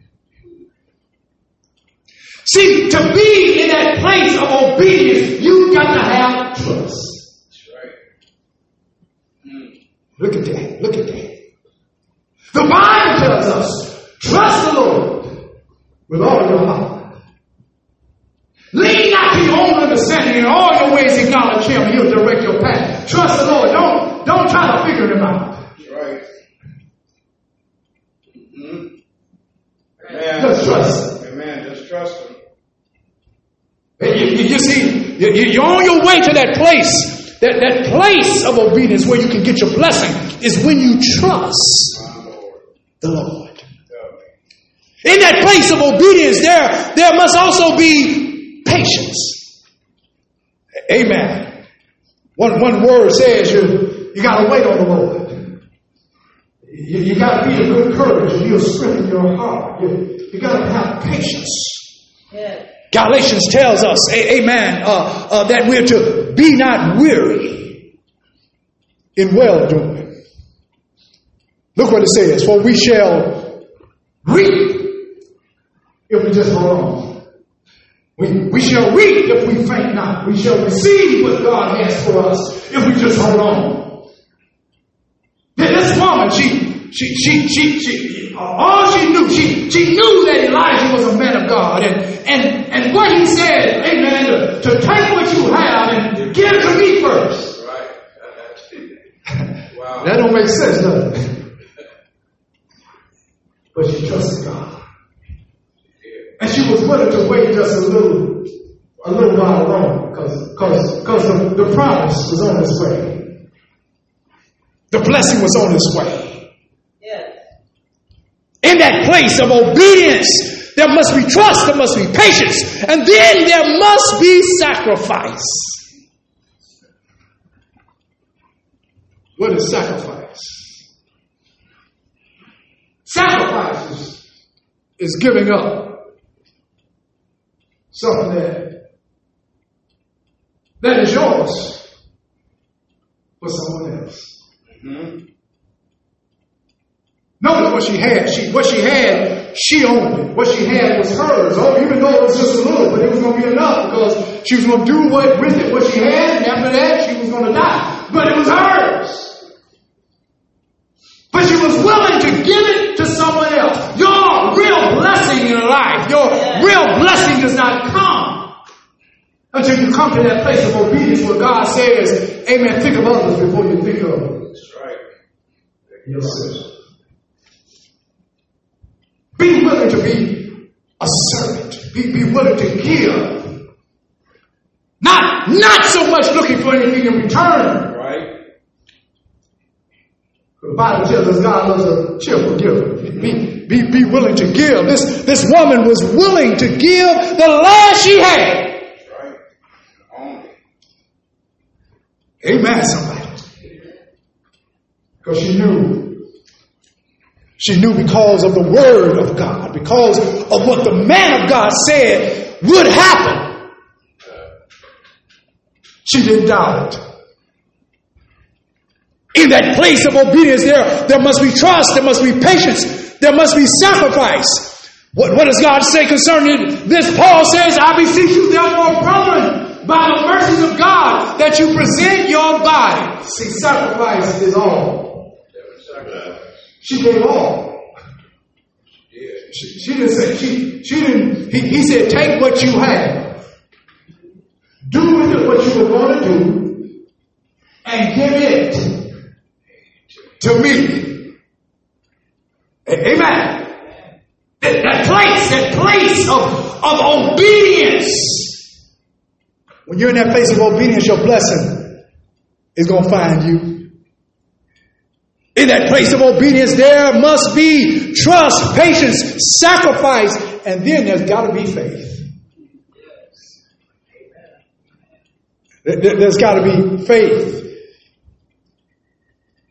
See, 2.45 2.89
to 2.91 3.13
be 3.13 3.63
in 3.63 3.69
that 3.71 3.99
place 3.99 4.37
of 4.37 4.49
obedience, 4.49 5.43
you've 5.43 5.75
got 5.75 5.95
to 5.95 6.01
have 6.01 6.57
trust. 6.57 7.43
Look 10.21 10.37
at 10.37 10.45
that. 10.45 10.81
Look 10.81 10.95
at 10.95 11.07
that. 11.09 11.41
The 12.55 12.69
Bible 12.71 13.19
tells 13.19 13.47
us, 13.47 14.09
trust 14.21 14.67
the 14.67 14.81
Lord 14.81 15.51
with 16.07 16.21
all 16.23 16.49
your 16.49 16.67
heart. 16.69 17.17
Lean 18.73 19.11
not 19.11 19.33
to 19.33 19.43
your 19.43 19.59
own 19.59 19.75
understanding. 19.83 20.37
In 20.37 20.47
all 20.47 20.73
your 20.73 20.95
ways 20.95 21.19
acknowledge 21.19 21.65
him 21.65 21.83
he'll 21.91 22.11
direct 22.11 22.45
your 22.45 22.61
path. 22.61 23.09
Trust 23.09 23.41
the 23.41 23.51
Lord. 23.51 23.71
Don't, 23.73 24.25
don't 24.25 24.49
try 24.49 24.77
to 24.77 24.85
figure 24.85 25.13
him 25.13 25.25
out. 25.25 25.57
Right. 25.91 26.23
Mm-hmm. 28.59 28.97
Amen. 30.11 30.41
Just 30.43 30.65
trust 30.65 31.23
him. 31.23 31.33
Amen. 31.33 31.65
Just 31.69 31.89
trust 31.89 32.29
Him. 32.29 32.37
You, 34.01 34.09
you, 34.09 34.45
you 34.49 34.59
see, 34.59 35.17
you, 35.19 35.33
you- 35.33 35.53
you're 35.53 35.65
on 35.65 35.85
your 35.85 36.05
way 36.05 36.21
to 36.21 36.33
that 36.35 36.57
place. 36.57 37.15
That, 37.41 37.61
that 37.61 37.93
place 37.93 38.45
of 38.47 38.59
obedience 38.59 39.05
where 39.07 39.21
you 39.21 39.29
can 39.29 39.43
get 39.43 39.61
your 39.61 39.71
blessing 39.75 40.43
is 40.43 40.65
when 40.65 40.81
you 40.81 41.01
trust 41.21 42.01
the 43.01 43.11
Lord. 43.11 43.63
In 45.05 45.21
that 45.21 45.43
place 45.43 45.71
of 45.71 45.81
obedience, 45.81 46.41
there, 46.41 46.95
there 46.97 47.15
must 47.15 47.37
also 47.37 47.77
be 47.77 48.63
patience. 48.67 49.63
Amen. 50.91 51.67
One, 52.37 52.61
one 52.61 52.83
word 52.83 53.11
says 53.13 53.53
you, 53.53 54.13
you 54.17 54.23
got 54.23 54.43
to 54.45 54.51
wait 54.51 54.67
on 54.67 54.79
the 54.79 54.85
Lord. 54.87 55.26
You, 56.79 56.99
you 57.01 57.19
got 57.19 57.43
to 57.43 57.49
be 57.49 57.55
of 57.63 57.75
good 57.75 57.97
courage 57.97 58.33
and 58.35 58.43
He'll 58.47 58.61
strengthen 58.61 59.09
your 59.09 59.37
heart. 59.37 59.83
You, 59.83 60.29
you 60.33 60.41
got 60.41 60.59
to 60.59 60.73
have 60.73 61.03
patience. 61.03 62.13
Yes. 62.33 62.71
Galatians 62.93 63.49
tells 63.51 63.83
us, 63.83 64.13
amen, 64.13 64.83
uh, 64.85 65.29
uh, 65.31 65.45
that 65.49 65.69
we're 65.69 65.87
to 65.87 66.33
be 66.35 66.57
not 66.57 66.99
weary 66.99 67.99
in 69.17 69.35
well 69.35 69.67
doing. 69.67 70.23
Look 71.77 71.93
what 71.93 72.03
it 72.03 72.09
says, 72.09 72.45
for 72.45 72.61
we 72.61 72.77
shall 72.77 73.47
Reap 74.27 74.81
if 76.09 76.25
we 76.25 76.31
just 76.33 76.53
hold 76.53 76.67
on. 76.67 77.23
We, 78.19 78.49
we 78.49 78.61
shall 78.61 78.93
reap 78.93 79.29
if 79.29 79.47
we 79.47 79.55
faint 79.67 79.95
not. 79.95 80.27
We 80.27 80.37
shall 80.37 80.65
receive 80.65 81.23
what 81.23 81.43
God 81.43 81.81
has 81.81 82.05
for 82.05 82.29
us 82.29 82.73
if 82.73 82.87
we 82.87 83.01
just 83.01 83.21
hold 83.21 83.41
on. 83.41 84.09
Then 85.57 85.75
this 85.75 85.99
woman, 85.99 86.86
she, 86.97 87.15
she, 87.15 87.49
she, 87.49 87.81
she, 87.81 88.35
all 88.35 88.91
she 88.91 89.11
knew, 89.11 89.29
she, 89.29 89.71
she 89.71 89.91
knew 89.91 90.25
that 90.25 90.45
Elijah 90.49 90.95
was 90.95 91.15
a 91.15 91.19
man 91.19 91.43
of 91.43 91.49
God. 91.49 91.83
And, 91.83 91.97
and, 92.27 92.73
and 92.73 92.95
what 92.95 93.13
he 93.13 93.27
said, 93.27 93.85
amen, 93.85 94.27
to, 94.27 94.61
to 94.63 94.81
take 94.81 95.13
what 95.13 95.31
you 95.37 95.53
have 95.53 95.91
and 95.93 96.35
give 96.35 96.51
it 96.53 96.63
to 96.63 96.79
me 96.79 97.03
first. 97.03 97.67
Right. 97.67 97.91
wow. 99.77 100.05
That 100.05 100.17
don't 100.17 100.33
make 100.33 100.49
sense, 100.49 100.81
does 100.81 101.13
it? 101.13 101.57
But 103.75 103.91
she 103.91 104.09
trusted 104.09 104.47
God. 104.47 104.83
And 106.41 106.51
she 106.51 106.71
was 106.71 106.81
willing 106.81 107.11
to 107.11 107.29
wait 107.29 107.53
just 107.55 107.75
a 107.75 107.81
little, 107.81 108.45
a 109.05 109.11
little 109.11 109.39
while 109.39 109.69
longer 109.69 110.11
because 110.11 110.51
because 110.51 111.01
because 111.01 111.23
the, 111.29 111.65
the 111.65 111.75
promise 111.75 112.17
was 112.31 112.43
on 112.43 112.63
its 112.63 112.81
way. 112.81 113.49
the 114.91 115.01
blessing 115.01 115.43
was 115.43 115.57
on 115.57 115.75
its 115.75 115.95
way. 115.95 116.26
Yes. 118.67 118.73
In 118.73 118.79
that 118.79 119.05
place 119.07 119.41
of 119.41 119.51
obedience, 119.51 120.75
there 120.77 120.89
must 120.89 121.15
be 121.15 121.23
trust, 121.31 121.67
there 121.67 121.77
must 121.77 121.97
be 121.97 122.07
patience, 122.07 122.85
and 122.85 123.07
then 123.07 123.45
there 123.47 123.79
must 123.79 124.21
be 124.21 124.43
sacrifice. 124.59 125.43
What 129.37 129.53
is 129.53 129.71
sacrifice? 129.71 130.95
Sacrifice 133.05 133.91
is 133.91 134.17
is 134.99 135.17
giving 135.21 135.51
up 135.53 136.17
something 137.91 138.35
that, 138.35 138.91
that 140.81 141.01
is 141.01 141.13
yours 141.13 141.97
for 143.39 143.49
someone 143.49 144.05
else. 144.05 144.53
Mm-hmm. 144.83 145.36
Notice 147.41 147.73
what 147.73 147.83
she 147.83 147.97
had. 147.99 148.29
She, 148.31 148.51
what 148.51 148.65
she 148.65 148.81
had, 148.81 149.57
she 149.57 149.85
owned 149.85 150.19
it. 150.19 150.37
What 150.37 150.49
she 150.49 150.65
had 150.65 150.99
was 150.99 151.11
hers. 151.11 151.55
Oh, 151.59 151.81
even 151.83 152.01
though 152.01 152.15
it 152.15 152.23
was 152.23 152.37
just 152.39 152.55
a 152.55 152.69
little, 152.69 152.91
but 152.91 153.03
it 153.05 153.11
was 153.11 153.21
going 153.21 153.41
to 153.41 153.47
be 153.47 153.53
enough 153.53 153.91
because 153.91 154.47
she 154.49 154.57
was 154.57 154.65
going 154.67 154.87
to 154.87 154.93
do 154.93 155.09
what 155.09 155.39
with 155.41 155.59
it 155.59 155.73
what 155.73 155.85
she 155.93 155.99
had, 156.01 156.39
and 156.39 156.47
after 156.47 156.73
that 156.73 157.09
she 157.11 157.21
was 157.21 157.29
going 157.31 157.45
to 157.45 157.53
die. 157.53 158.09
But 158.13 158.29
it 158.29 158.37
was 158.39 158.49
hers. 158.49 159.33
But 161.33 161.45
she 161.47 161.57
was 161.57 161.77
willing 161.85 162.21
to 162.21 162.31
give 162.45 162.65
it 162.73 162.97
to 162.97 163.05
someone 163.05 163.53
else. 163.53 163.99
Your 163.99 164.57
real 164.57 164.97
blessing 164.97 165.47
in 165.49 165.61
life, 165.61 166.09
your 166.09 166.31
real 166.65 166.99
blessing 166.99 167.43
does 167.43 167.55
not 167.55 167.91
come 167.93 168.55
until 169.53 169.79
you 169.85 169.93
come 169.95 170.15
to 170.17 170.23
that 170.23 170.43
place 170.43 170.65
of 170.67 170.77
obedience 170.77 171.23
where 171.29 171.39
God 171.39 171.65
says, 171.65 172.47
Amen, 172.49 172.81
think 172.81 172.97
of 172.97 173.05
others 173.05 173.39
before 173.45 173.67
you 173.67 173.83
think 173.83 174.01
of 174.01 174.21
That's 174.41 174.75
right. 174.83 174.97
yourself. 176.07 176.76
Be 179.39 179.65
willing 179.65 179.91
to 179.91 180.03
be 180.03 180.71
a 181.01 181.07
servant. 181.07 181.95
Be, 181.95 182.13
be 182.13 182.25
willing 182.33 182.57
to 182.57 182.83
give. 182.83 183.37
Not, 185.01 185.49
not 185.51 185.85
so 185.85 186.11
much 186.11 186.27
looking 186.35 186.59
for 186.59 186.75
anything 186.75 187.07
in 187.07 187.23
return. 187.23 187.95
Right. 187.95 188.57
The 190.63 190.75
Bible 190.75 191.07
tells 191.07 191.29
us 191.29 191.41
God 191.41 191.69
loves 191.69 191.85
a 191.85 192.19
cheerful 192.19 192.59
giver. 192.59 192.97
Be, 193.21 193.67
be, 193.67 193.91
be 193.91 194.05
willing 194.05 194.37
to 194.37 194.53
give. 194.53 194.87
This, 194.87 195.25
this 195.25 195.45
woman 195.55 195.87
was 195.87 196.03
willing 196.03 196.57
to 196.57 196.69
give 196.69 197.39
the 197.39 197.61
last 197.63 198.05
she 198.05 198.19
had. 198.19 198.67
Amen, 202.45 202.85
somebody. 202.85 203.27
Because 205.19 205.41
she 205.41 205.59
knew. 205.59 206.16
She 207.67 207.81
knew 207.81 207.95
because 207.95 208.45
of 208.45 208.55
the 208.55 208.63
word 208.63 209.19
of 209.19 209.37
God, 209.37 209.73
because 209.73 210.19
of 210.21 210.69
what 210.69 210.85
the 210.85 210.95
man 210.95 211.43
of 211.43 211.51
God 211.51 211.71
said 211.89 212.61
would 212.63 212.87
happen. 212.87 213.73
She 216.05 216.23
didn't 216.23 216.47
doubt 216.47 216.95
it. 216.95 217.01
In 219.43 219.51
that 219.51 219.75
place 219.75 220.07
of 220.07 220.15
obedience, 220.15 220.63
there, 220.63 221.09
there 221.09 221.21
must 221.21 221.43
be 221.43 221.51
trust, 221.51 221.95
there 221.95 222.05
must 222.05 222.23
be 222.23 222.39
patience, 222.39 223.19
there 223.19 223.35
must 223.35 223.57
be 223.57 223.67
sacrifice. 223.67 224.47
What, 225.15 225.35
what 225.35 225.47
does 225.47 225.61
God 225.61 225.81
say 225.81 226.07
concerning 226.07 226.89
this? 226.89 227.17
Paul 227.17 227.45
says, 227.47 227.77
I 227.81 227.97
beseech 227.99 228.31
you, 228.31 228.53
therefore, 228.53 229.03
brethren, 229.03 229.87
by 229.89 230.15
the 230.15 230.23
mercies 230.23 230.71
of 230.71 230.79
God, 230.79 231.39
that 231.39 231.59
you 231.59 231.75
present 231.75 232.29
your 232.29 232.61
body. 232.61 233.25
See, 233.27 233.51
sacrifice 233.51 234.41
is 234.41 234.55
all. 234.55 235.37
She 236.87 237.03
gave 237.03 237.21
all. 237.23 237.97
She, 239.11 239.67
she 239.81 239.95
didn't 239.95 240.11
say, 240.11 240.37
she, 240.37 240.85
she 240.85 241.01
didn't, 241.01 241.53
he, 241.53 241.61
he 241.69 241.83
said, 241.83 242.11
take 242.11 242.41
what 242.41 242.63
you 242.63 242.79
have. 242.79 243.45
Do 244.89 245.17
with 245.19 245.33
it 245.33 245.49
what 245.49 245.67
you 245.67 245.83
were 245.83 245.89
going 245.89 246.21
to 246.21 246.29
do, 246.29 247.07
and 247.87 248.15
give 248.15 248.33
it 248.35 248.73
to 250.43 250.59
me. 250.61 251.35
Amen. 252.89 254.21
That, 254.61 254.83
that 254.85 255.07
place, 255.07 255.51
that 255.51 255.75
place 255.75 256.29
of, 256.29 256.85
of 256.85 257.33
obedience. 257.33 258.95
When 259.87 259.99
you're 259.99 260.11
in 260.11 260.17
that 260.17 260.31
place 260.31 260.53
of 260.53 260.61
obedience, 260.61 261.05
your 261.09 261.19
blessing 261.19 262.05
is 262.77 262.87
going 262.87 263.03
to 263.03 263.11
find 263.11 263.43
you. 263.43 263.86
In 265.57 265.69
that 265.69 265.89
place 265.89 266.13
of 266.13 266.21
obedience, 266.21 266.75
there 266.75 267.19
must 267.19 267.55
be 267.57 268.13
trust, 268.15 268.75
patience, 268.77 269.37
sacrifice, 269.59 270.37
and 270.67 270.87
then 270.87 271.07
there's 271.07 271.23
got 271.29 271.47
to 271.47 271.53
be 271.55 271.65
faith. 271.65 272.13
There- 275.85 275.97
there- 276.01 276.17
There's 276.19 276.37
got 276.37 276.55
to 276.57 276.63
be 276.99 277.05
faith. 277.07 277.63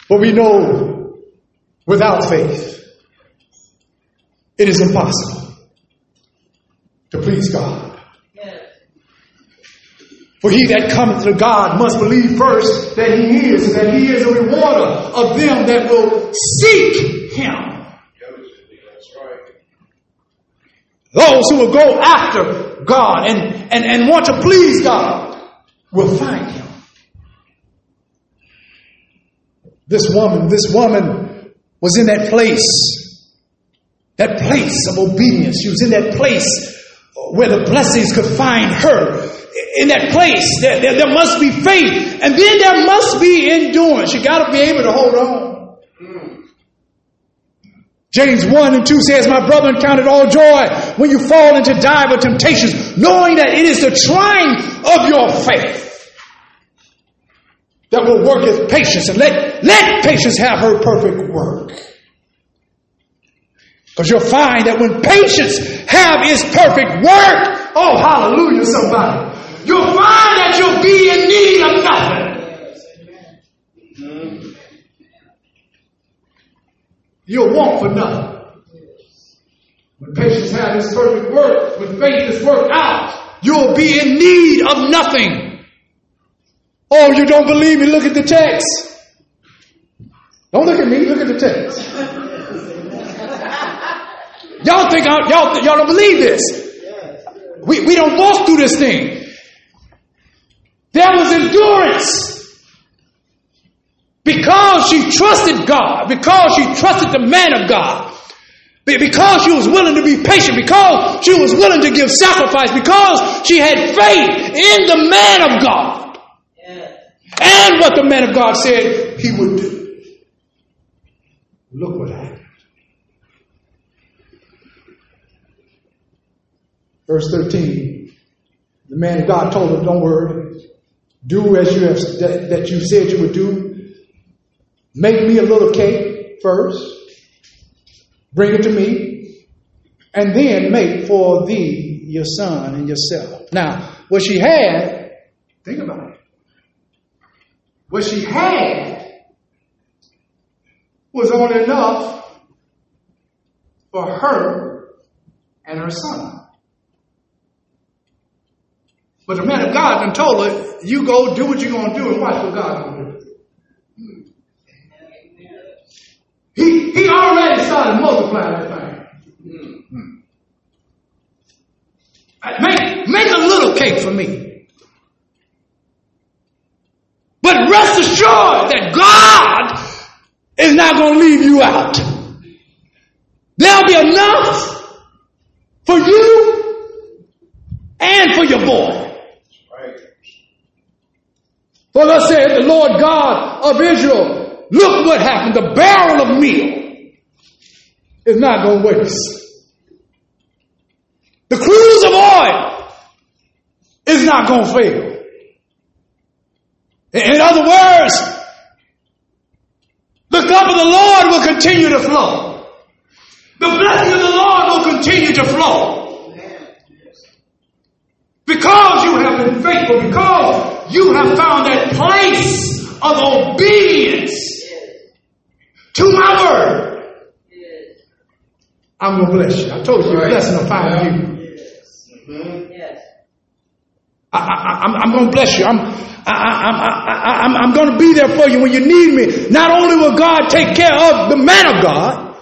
But 0.09 0.21
we 0.21 0.31
know 0.31 1.17
without 1.85 2.29
faith, 2.29 2.83
it 4.57 4.69
is 4.69 4.79
impossible 4.79 5.53
to 7.11 7.17
please 7.21 7.49
God. 7.49 7.94
For 10.45 10.51
he 10.51 10.67
that 10.67 10.91
cometh 10.91 11.23
to 11.23 11.33
God 11.33 11.79
must 11.79 11.97
believe 11.97 12.37
first 12.37 12.95
that 12.97 13.17
he 13.17 13.49
is, 13.49 13.65
and 13.65 13.75
that 13.77 13.95
he 13.95 14.13
is 14.13 14.21
a 14.21 14.31
rewarder 14.31 14.85
of 14.85 15.35
them 15.35 15.65
that 15.65 15.89
will 15.89 16.31
seek 16.59 17.33
him. 17.33 17.83
Those 21.13 21.49
who 21.49 21.57
will 21.57 21.73
go 21.73 21.99
after 21.99 22.83
God 22.83 23.27
and, 23.27 23.73
and, 23.73 23.85
and 23.85 24.07
want 24.07 24.25
to 24.25 24.39
please 24.41 24.83
God 24.83 25.35
will 25.91 26.15
find 26.15 26.51
him. 26.51 26.67
This 29.87 30.13
woman, 30.13 30.47
this 30.47 30.71
woman 30.71 31.55
was 31.81 31.97
in 31.97 32.05
that 32.05 32.29
place, 32.29 33.33
that 34.17 34.41
place 34.41 34.87
of 34.91 35.09
obedience. 35.09 35.59
She 35.63 35.69
was 35.69 35.81
in 35.81 35.89
that 35.89 36.13
place 36.13 36.74
where 37.15 37.49
the 37.49 37.63
blessings 37.65 38.13
could 38.13 38.25
find 38.25 38.71
her. 38.71 39.23
In 39.77 39.87
that 39.87 40.11
place, 40.11 40.61
there, 40.61 40.81
there, 40.81 40.95
there 40.95 41.13
must 41.13 41.39
be 41.39 41.49
faith, 41.51 42.19
and 42.21 42.35
then 42.35 42.57
there 42.59 42.85
must 42.85 43.21
be 43.21 43.49
endurance. 43.51 44.13
You 44.13 44.23
got 44.23 44.45
to 44.45 44.51
be 44.51 44.59
able 44.59 44.83
to 44.83 44.91
hold 44.91 45.15
on. 45.15 45.55
James 48.11 48.45
1 48.45 48.73
and 48.75 48.85
2 48.85 49.01
says, 49.01 49.27
My 49.27 49.45
brother, 49.45 49.73
count 49.81 49.99
it 49.99 50.07
all 50.07 50.27
joy 50.27 50.67
when 50.95 51.09
you 51.09 51.19
fall 51.19 51.57
into 51.57 51.73
divers 51.73 52.23
temptations, 52.23 52.97
knowing 52.97 53.35
that 53.35 53.49
it 53.49 53.65
is 53.65 53.81
the 53.81 53.91
trying 53.91 54.55
of 54.55 55.09
your 55.09 55.29
faith 55.43 55.85
that 57.89 58.03
will 58.03 58.23
work 58.23 58.43
with 58.43 58.69
patience. 58.69 59.09
And 59.09 59.17
let, 59.17 59.63
let 59.63 60.03
patience 60.03 60.37
have 60.37 60.59
her 60.59 60.79
perfect 60.81 61.29
work. 61.33 61.71
Because 63.95 64.09
you'll 64.09 64.19
find 64.19 64.65
that 64.65 64.77
when 64.77 65.01
patience 65.01 65.57
have 65.87 66.25
its 66.27 66.43
perfect 66.43 66.99
work, 66.99 67.71
oh 67.75 67.95
hallelujah, 67.95 68.65
somebody, 68.65 69.39
you'll 69.63 69.85
find 69.85 70.35
that 70.35 70.55
you'll 70.59 70.83
be 70.83 71.09
in 71.09 71.29
need 71.31 71.63
of 71.63 71.83
nothing. 71.85 72.25
You'll 77.25 77.55
want 77.55 77.79
for 77.79 77.89
nothing. 77.89 78.35
When 79.99 80.13
patience 80.13 80.51
have 80.51 80.75
its 80.75 80.93
perfect 80.93 81.33
work, 81.33 81.79
when 81.79 81.97
faith 81.97 82.31
is 82.35 82.45
worked 82.45 82.71
out, 82.73 83.37
you'll 83.41 83.75
be 83.75 83.97
in 83.97 84.15
need 84.15 84.61
of 84.61 84.89
nothing. 84.89 85.63
Oh, 86.91 87.13
you 87.13 87.25
don't 87.25 87.47
believe 87.47 87.79
me? 87.79 87.85
Look 87.85 88.03
at 88.03 88.13
the 88.13 88.23
text. 88.23 88.67
Don't 90.51 90.65
look 90.65 90.79
at 90.79 90.87
me, 90.87 91.05
look 91.05 91.19
at 91.19 91.27
the 91.27 91.39
text. 91.39 92.14
Y'all 94.65 94.89
think 94.89 95.07
I, 95.07 95.29
y'all, 95.29 95.55
y'all 95.63 95.77
don't 95.77 95.87
believe 95.87 96.19
this. 96.19 96.41
We, 97.63 97.85
we 97.85 97.95
don't 97.95 98.17
walk 98.17 98.45
through 98.45 98.57
this 98.57 98.77
thing. 98.77 99.25
There 100.91 101.11
was 101.15 101.31
endurance. 101.31 102.35
Because 104.23 104.89
she 104.89 105.11
trusted 105.11 105.67
God, 105.67 106.07
because 106.09 106.55
she 106.55 106.63
trusted 106.81 107.11
the 107.11 107.27
man 107.27 107.61
of 107.61 107.69
God, 107.69 108.11
because 108.85 109.43
she 109.43 109.51
was 109.51 109.67
willing 109.67 109.95
to 109.95 110.03
be 110.03 110.23
patient, 110.23 110.57
because 110.57 111.23
she 111.23 111.39
was 111.39 111.53
willing 111.53 111.81
to 111.81 111.91
give 111.91 112.09
sacrifice, 112.09 112.71
because 112.71 113.45
she 113.47 113.59
had 113.59 113.77
faith 113.77 114.55
in 114.55 114.87
the 114.87 115.09
man 115.09 115.51
of 115.51 115.61
God 115.61 116.05
and 117.41 117.79
what 117.79 117.95
the 117.95 118.03
man 118.03 118.29
of 118.29 118.35
God 118.35 118.53
said 118.53 119.19
he 119.19 119.31
would 119.31 119.57
do. 119.57 120.11
Look 121.73 121.99
what 121.99 122.09
happened. 122.09 122.24
Verse 127.07 127.29
13. 127.31 128.15
The 128.89 128.97
man 128.97 129.21
of 129.21 129.27
God 129.27 129.51
told 129.51 129.77
her, 129.77 129.83
Don't 129.83 130.01
worry. 130.01 130.71
Do 131.25 131.55
as 131.57 131.73
you 131.75 131.81
have 131.87 131.95
that, 131.95 132.47
that 132.49 132.69
you 132.69 132.85
said 132.85 133.09
you 133.11 133.21
would 133.21 133.33
do. 133.33 133.93
Make 134.93 135.27
me 135.27 135.39
a 135.39 135.43
little 135.43 135.71
cake 135.71 136.39
first. 136.41 136.79
Bring 138.33 138.55
it 138.55 138.63
to 138.63 138.71
me. 138.71 139.45
And 140.13 140.35
then 140.35 140.71
make 140.71 141.07
for 141.07 141.45
thee 141.45 142.03
your 142.05 142.25
son 142.25 142.75
and 142.75 142.87
yourself. 142.87 143.51
Now, 143.51 143.97
what 144.07 144.21
she 144.21 144.37
had, 144.39 145.11
think 145.63 145.79
about 145.79 146.11
it. 146.11 146.19
What 147.89 148.03
she 148.03 148.23
had 148.23 149.23
was 151.11 151.31
only 151.31 151.63
enough 151.63 152.39
for 153.91 154.05
her 154.05 154.89
and 155.65 155.79
her 155.79 155.89
son. 155.89 156.34
But 159.27 159.37
the 159.37 159.45
man 159.45 159.67
of 159.67 159.73
God 159.73 160.01
then 160.03 160.13
told 160.13 160.45
her, 160.45 160.79
you 160.83 161.05
go 161.05 161.33
do 161.35 161.47
what 161.47 161.59
you're 161.59 161.71
going 161.71 161.93
to 161.93 161.99
do 161.99 162.11
and 162.11 162.21
watch 162.21 162.43
what 162.43 162.53
God 162.53 162.83
going 162.83 163.05
to 163.05 163.11
do. 163.11 163.35
He, 166.53 166.91
he 166.91 167.09
already 167.09 167.63
started 167.63 168.01
multiplying 168.01 168.53
that 168.53 168.69
thing. 168.69 170.23
Uh, 172.41 172.51
Make, 172.61 173.07
make 173.07 173.27
a 173.27 173.37
little 173.37 173.75
cake 173.75 173.99
for 173.99 174.11
me. 174.11 174.67
But 177.41 177.69
rest 177.69 177.99
assured 177.99 178.69
that 178.71 178.93
God 178.95 179.79
is 180.57 180.75
not 180.75 180.95
going 180.95 181.13
to 181.15 181.19
leave 181.19 181.43
you 181.43 181.61
out. 181.61 181.99
There'll 183.57 183.87
be 183.87 183.95
enough 183.95 184.99
for 185.85 185.97
you 185.97 186.85
and 187.99 188.35
for 188.35 188.43
your 188.45 188.65
boy. 188.65 189.14
For 191.95 192.05
thus 192.05 192.27
said 192.27 192.57
the 192.57 192.67
Lord 192.67 192.99
God 192.99 193.63
of 193.63 193.79
Israel, 193.79 194.67
look 194.69 195.05
what 195.05 195.21
happened. 195.21 195.55
The 195.55 195.73
barrel 195.73 196.23
of 196.23 196.41
meal 196.41 197.13
is 198.25 198.35
not 198.35 198.65
going 198.65 198.81
to 198.81 198.99
waste. 198.99 199.63
The 201.47 201.55
cruse 201.55 202.03
of 202.03 202.11
oil 202.11 202.89
is 204.07 204.25
not 204.25 204.45
going 204.45 204.65
to 204.65 204.73
fail. 204.73 205.15
In 207.13 207.39
other 207.39 207.61
words, 207.61 208.19
the 210.31 210.41
cup 210.49 210.69
of 210.69 210.75
the 210.75 210.83
Lord 210.83 211.27
will 211.27 211.47
continue 211.47 211.87
to 211.87 211.99
flow. 211.99 212.67
The 213.61 213.69
blessing 213.69 214.13
of 214.15 214.19
the 214.19 214.35
Lord 214.35 214.67
will 214.67 214.83
continue 214.95 215.33
to 215.33 215.43
flow. 215.45 216.33
Because 218.45 219.05
you 219.05 219.15
have 219.15 219.45
been 219.45 219.63
faithful, 219.63 220.01
because 220.01 220.74
you 220.95 221.13
have 221.13 221.37
found 221.37 221.67
that 221.67 221.93
place 221.93 222.81
of 223.01 223.17
obedience 223.17 224.63
to 225.95 226.11
my 226.11 226.43
word, 226.43 226.95
I'm 228.99 229.19
going 229.19 229.31
to 229.31 229.37
bless 229.37 229.65
you. 229.65 229.71
I 229.71 229.83
told 229.83 230.05
you, 230.05 230.11
a 230.11 230.27
blessing 230.27 230.57
will 230.57 230.67
find 230.67 231.05
you. 231.05 231.35
Yes. 232.71 232.99
I, 234.33 234.39
I, 234.39 234.81
I'm, 234.83 234.95
I'm 234.95 235.11
going 235.11 235.25
to 235.25 235.31
bless 235.31 235.57
you. 235.59 235.65
I'm, 235.65 235.79
I, 235.79 236.31
I, 236.31 236.71
I, 236.71 237.13
I, 237.13 237.45
I'm, 237.45 237.55
I'm 237.55 237.73
going 237.73 237.91
to 237.91 237.97
be 237.97 238.13
there 238.13 238.29
for 238.29 238.49
you 238.49 238.61
when 238.61 238.73
you 238.73 238.79
need 238.81 239.13
me. 239.13 239.49
Not 239.49 239.71
only 239.71 239.95
will 239.97 240.17
God 240.17 240.47
take 240.49 240.75
care 240.75 240.93
of 240.93 241.29
the 241.29 241.37
man 241.37 241.77
of 241.77 241.83
God. 241.83 242.37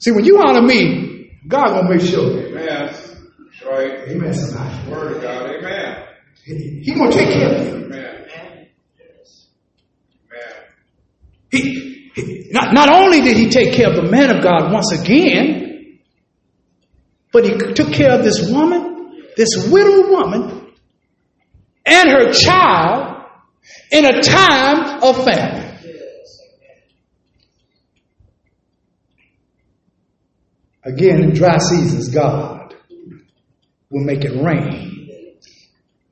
See, 0.00 0.10
when 0.12 0.24
you 0.24 0.38
honor 0.38 0.62
me, 0.62 1.40
God 1.48 1.68
going 1.68 1.86
to 1.86 1.94
make 1.94 2.02
sure. 2.02 2.38
Amen. 2.38 2.66
That's 2.66 3.16
right. 3.64 4.08
Amen, 4.08 4.34
somebody. 4.34 4.90
Word 4.90 5.16
of 5.16 5.22
God. 5.22 5.50
Amen. 5.50 6.05
He, 6.44 6.94
to 6.94 7.10
take 7.10 7.32
care 7.32 7.54
of 7.54 7.66
you. 7.66 7.76
He, 11.50 12.10
he, 12.14 12.48
not, 12.50 12.72
not 12.74 12.88
only 12.88 13.20
did 13.20 13.36
he 13.36 13.48
take 13.48 13.74
care 13.74 13.88
of 13.88 13.96
the 13.96 14.10
man 14.10 14.30
of 14.34 14.42
God 14.42 14.72
once 14.72 14.92
again, 14.92 15.98
but 17.32 17.44
he 17.44 17.56
took 17.74 17.92
care 17.92 18.12
of 18.12 18.24
this 18.24 18.50
woman, 18.50 19.22
this 19.36 19.68
widow 19.70 20.10
woman, 20.10 20.72
and 21.84 22.08
her 22.10 22.32
child 22.32 23.24
in 23.90 24.04
a 24.04 24.22
time 24.22 25.02
of 25.02 25.24
famine. 25.24 25.78
Again, 30.84 31.24
in 31.24 31.32
dry 31.34 31.58
seasons, 31.58 32.10
God 32.10 32.74
will 33.90 34.04
make 34.04 34.24
it 34.24 34.40
rain 34.40 34.95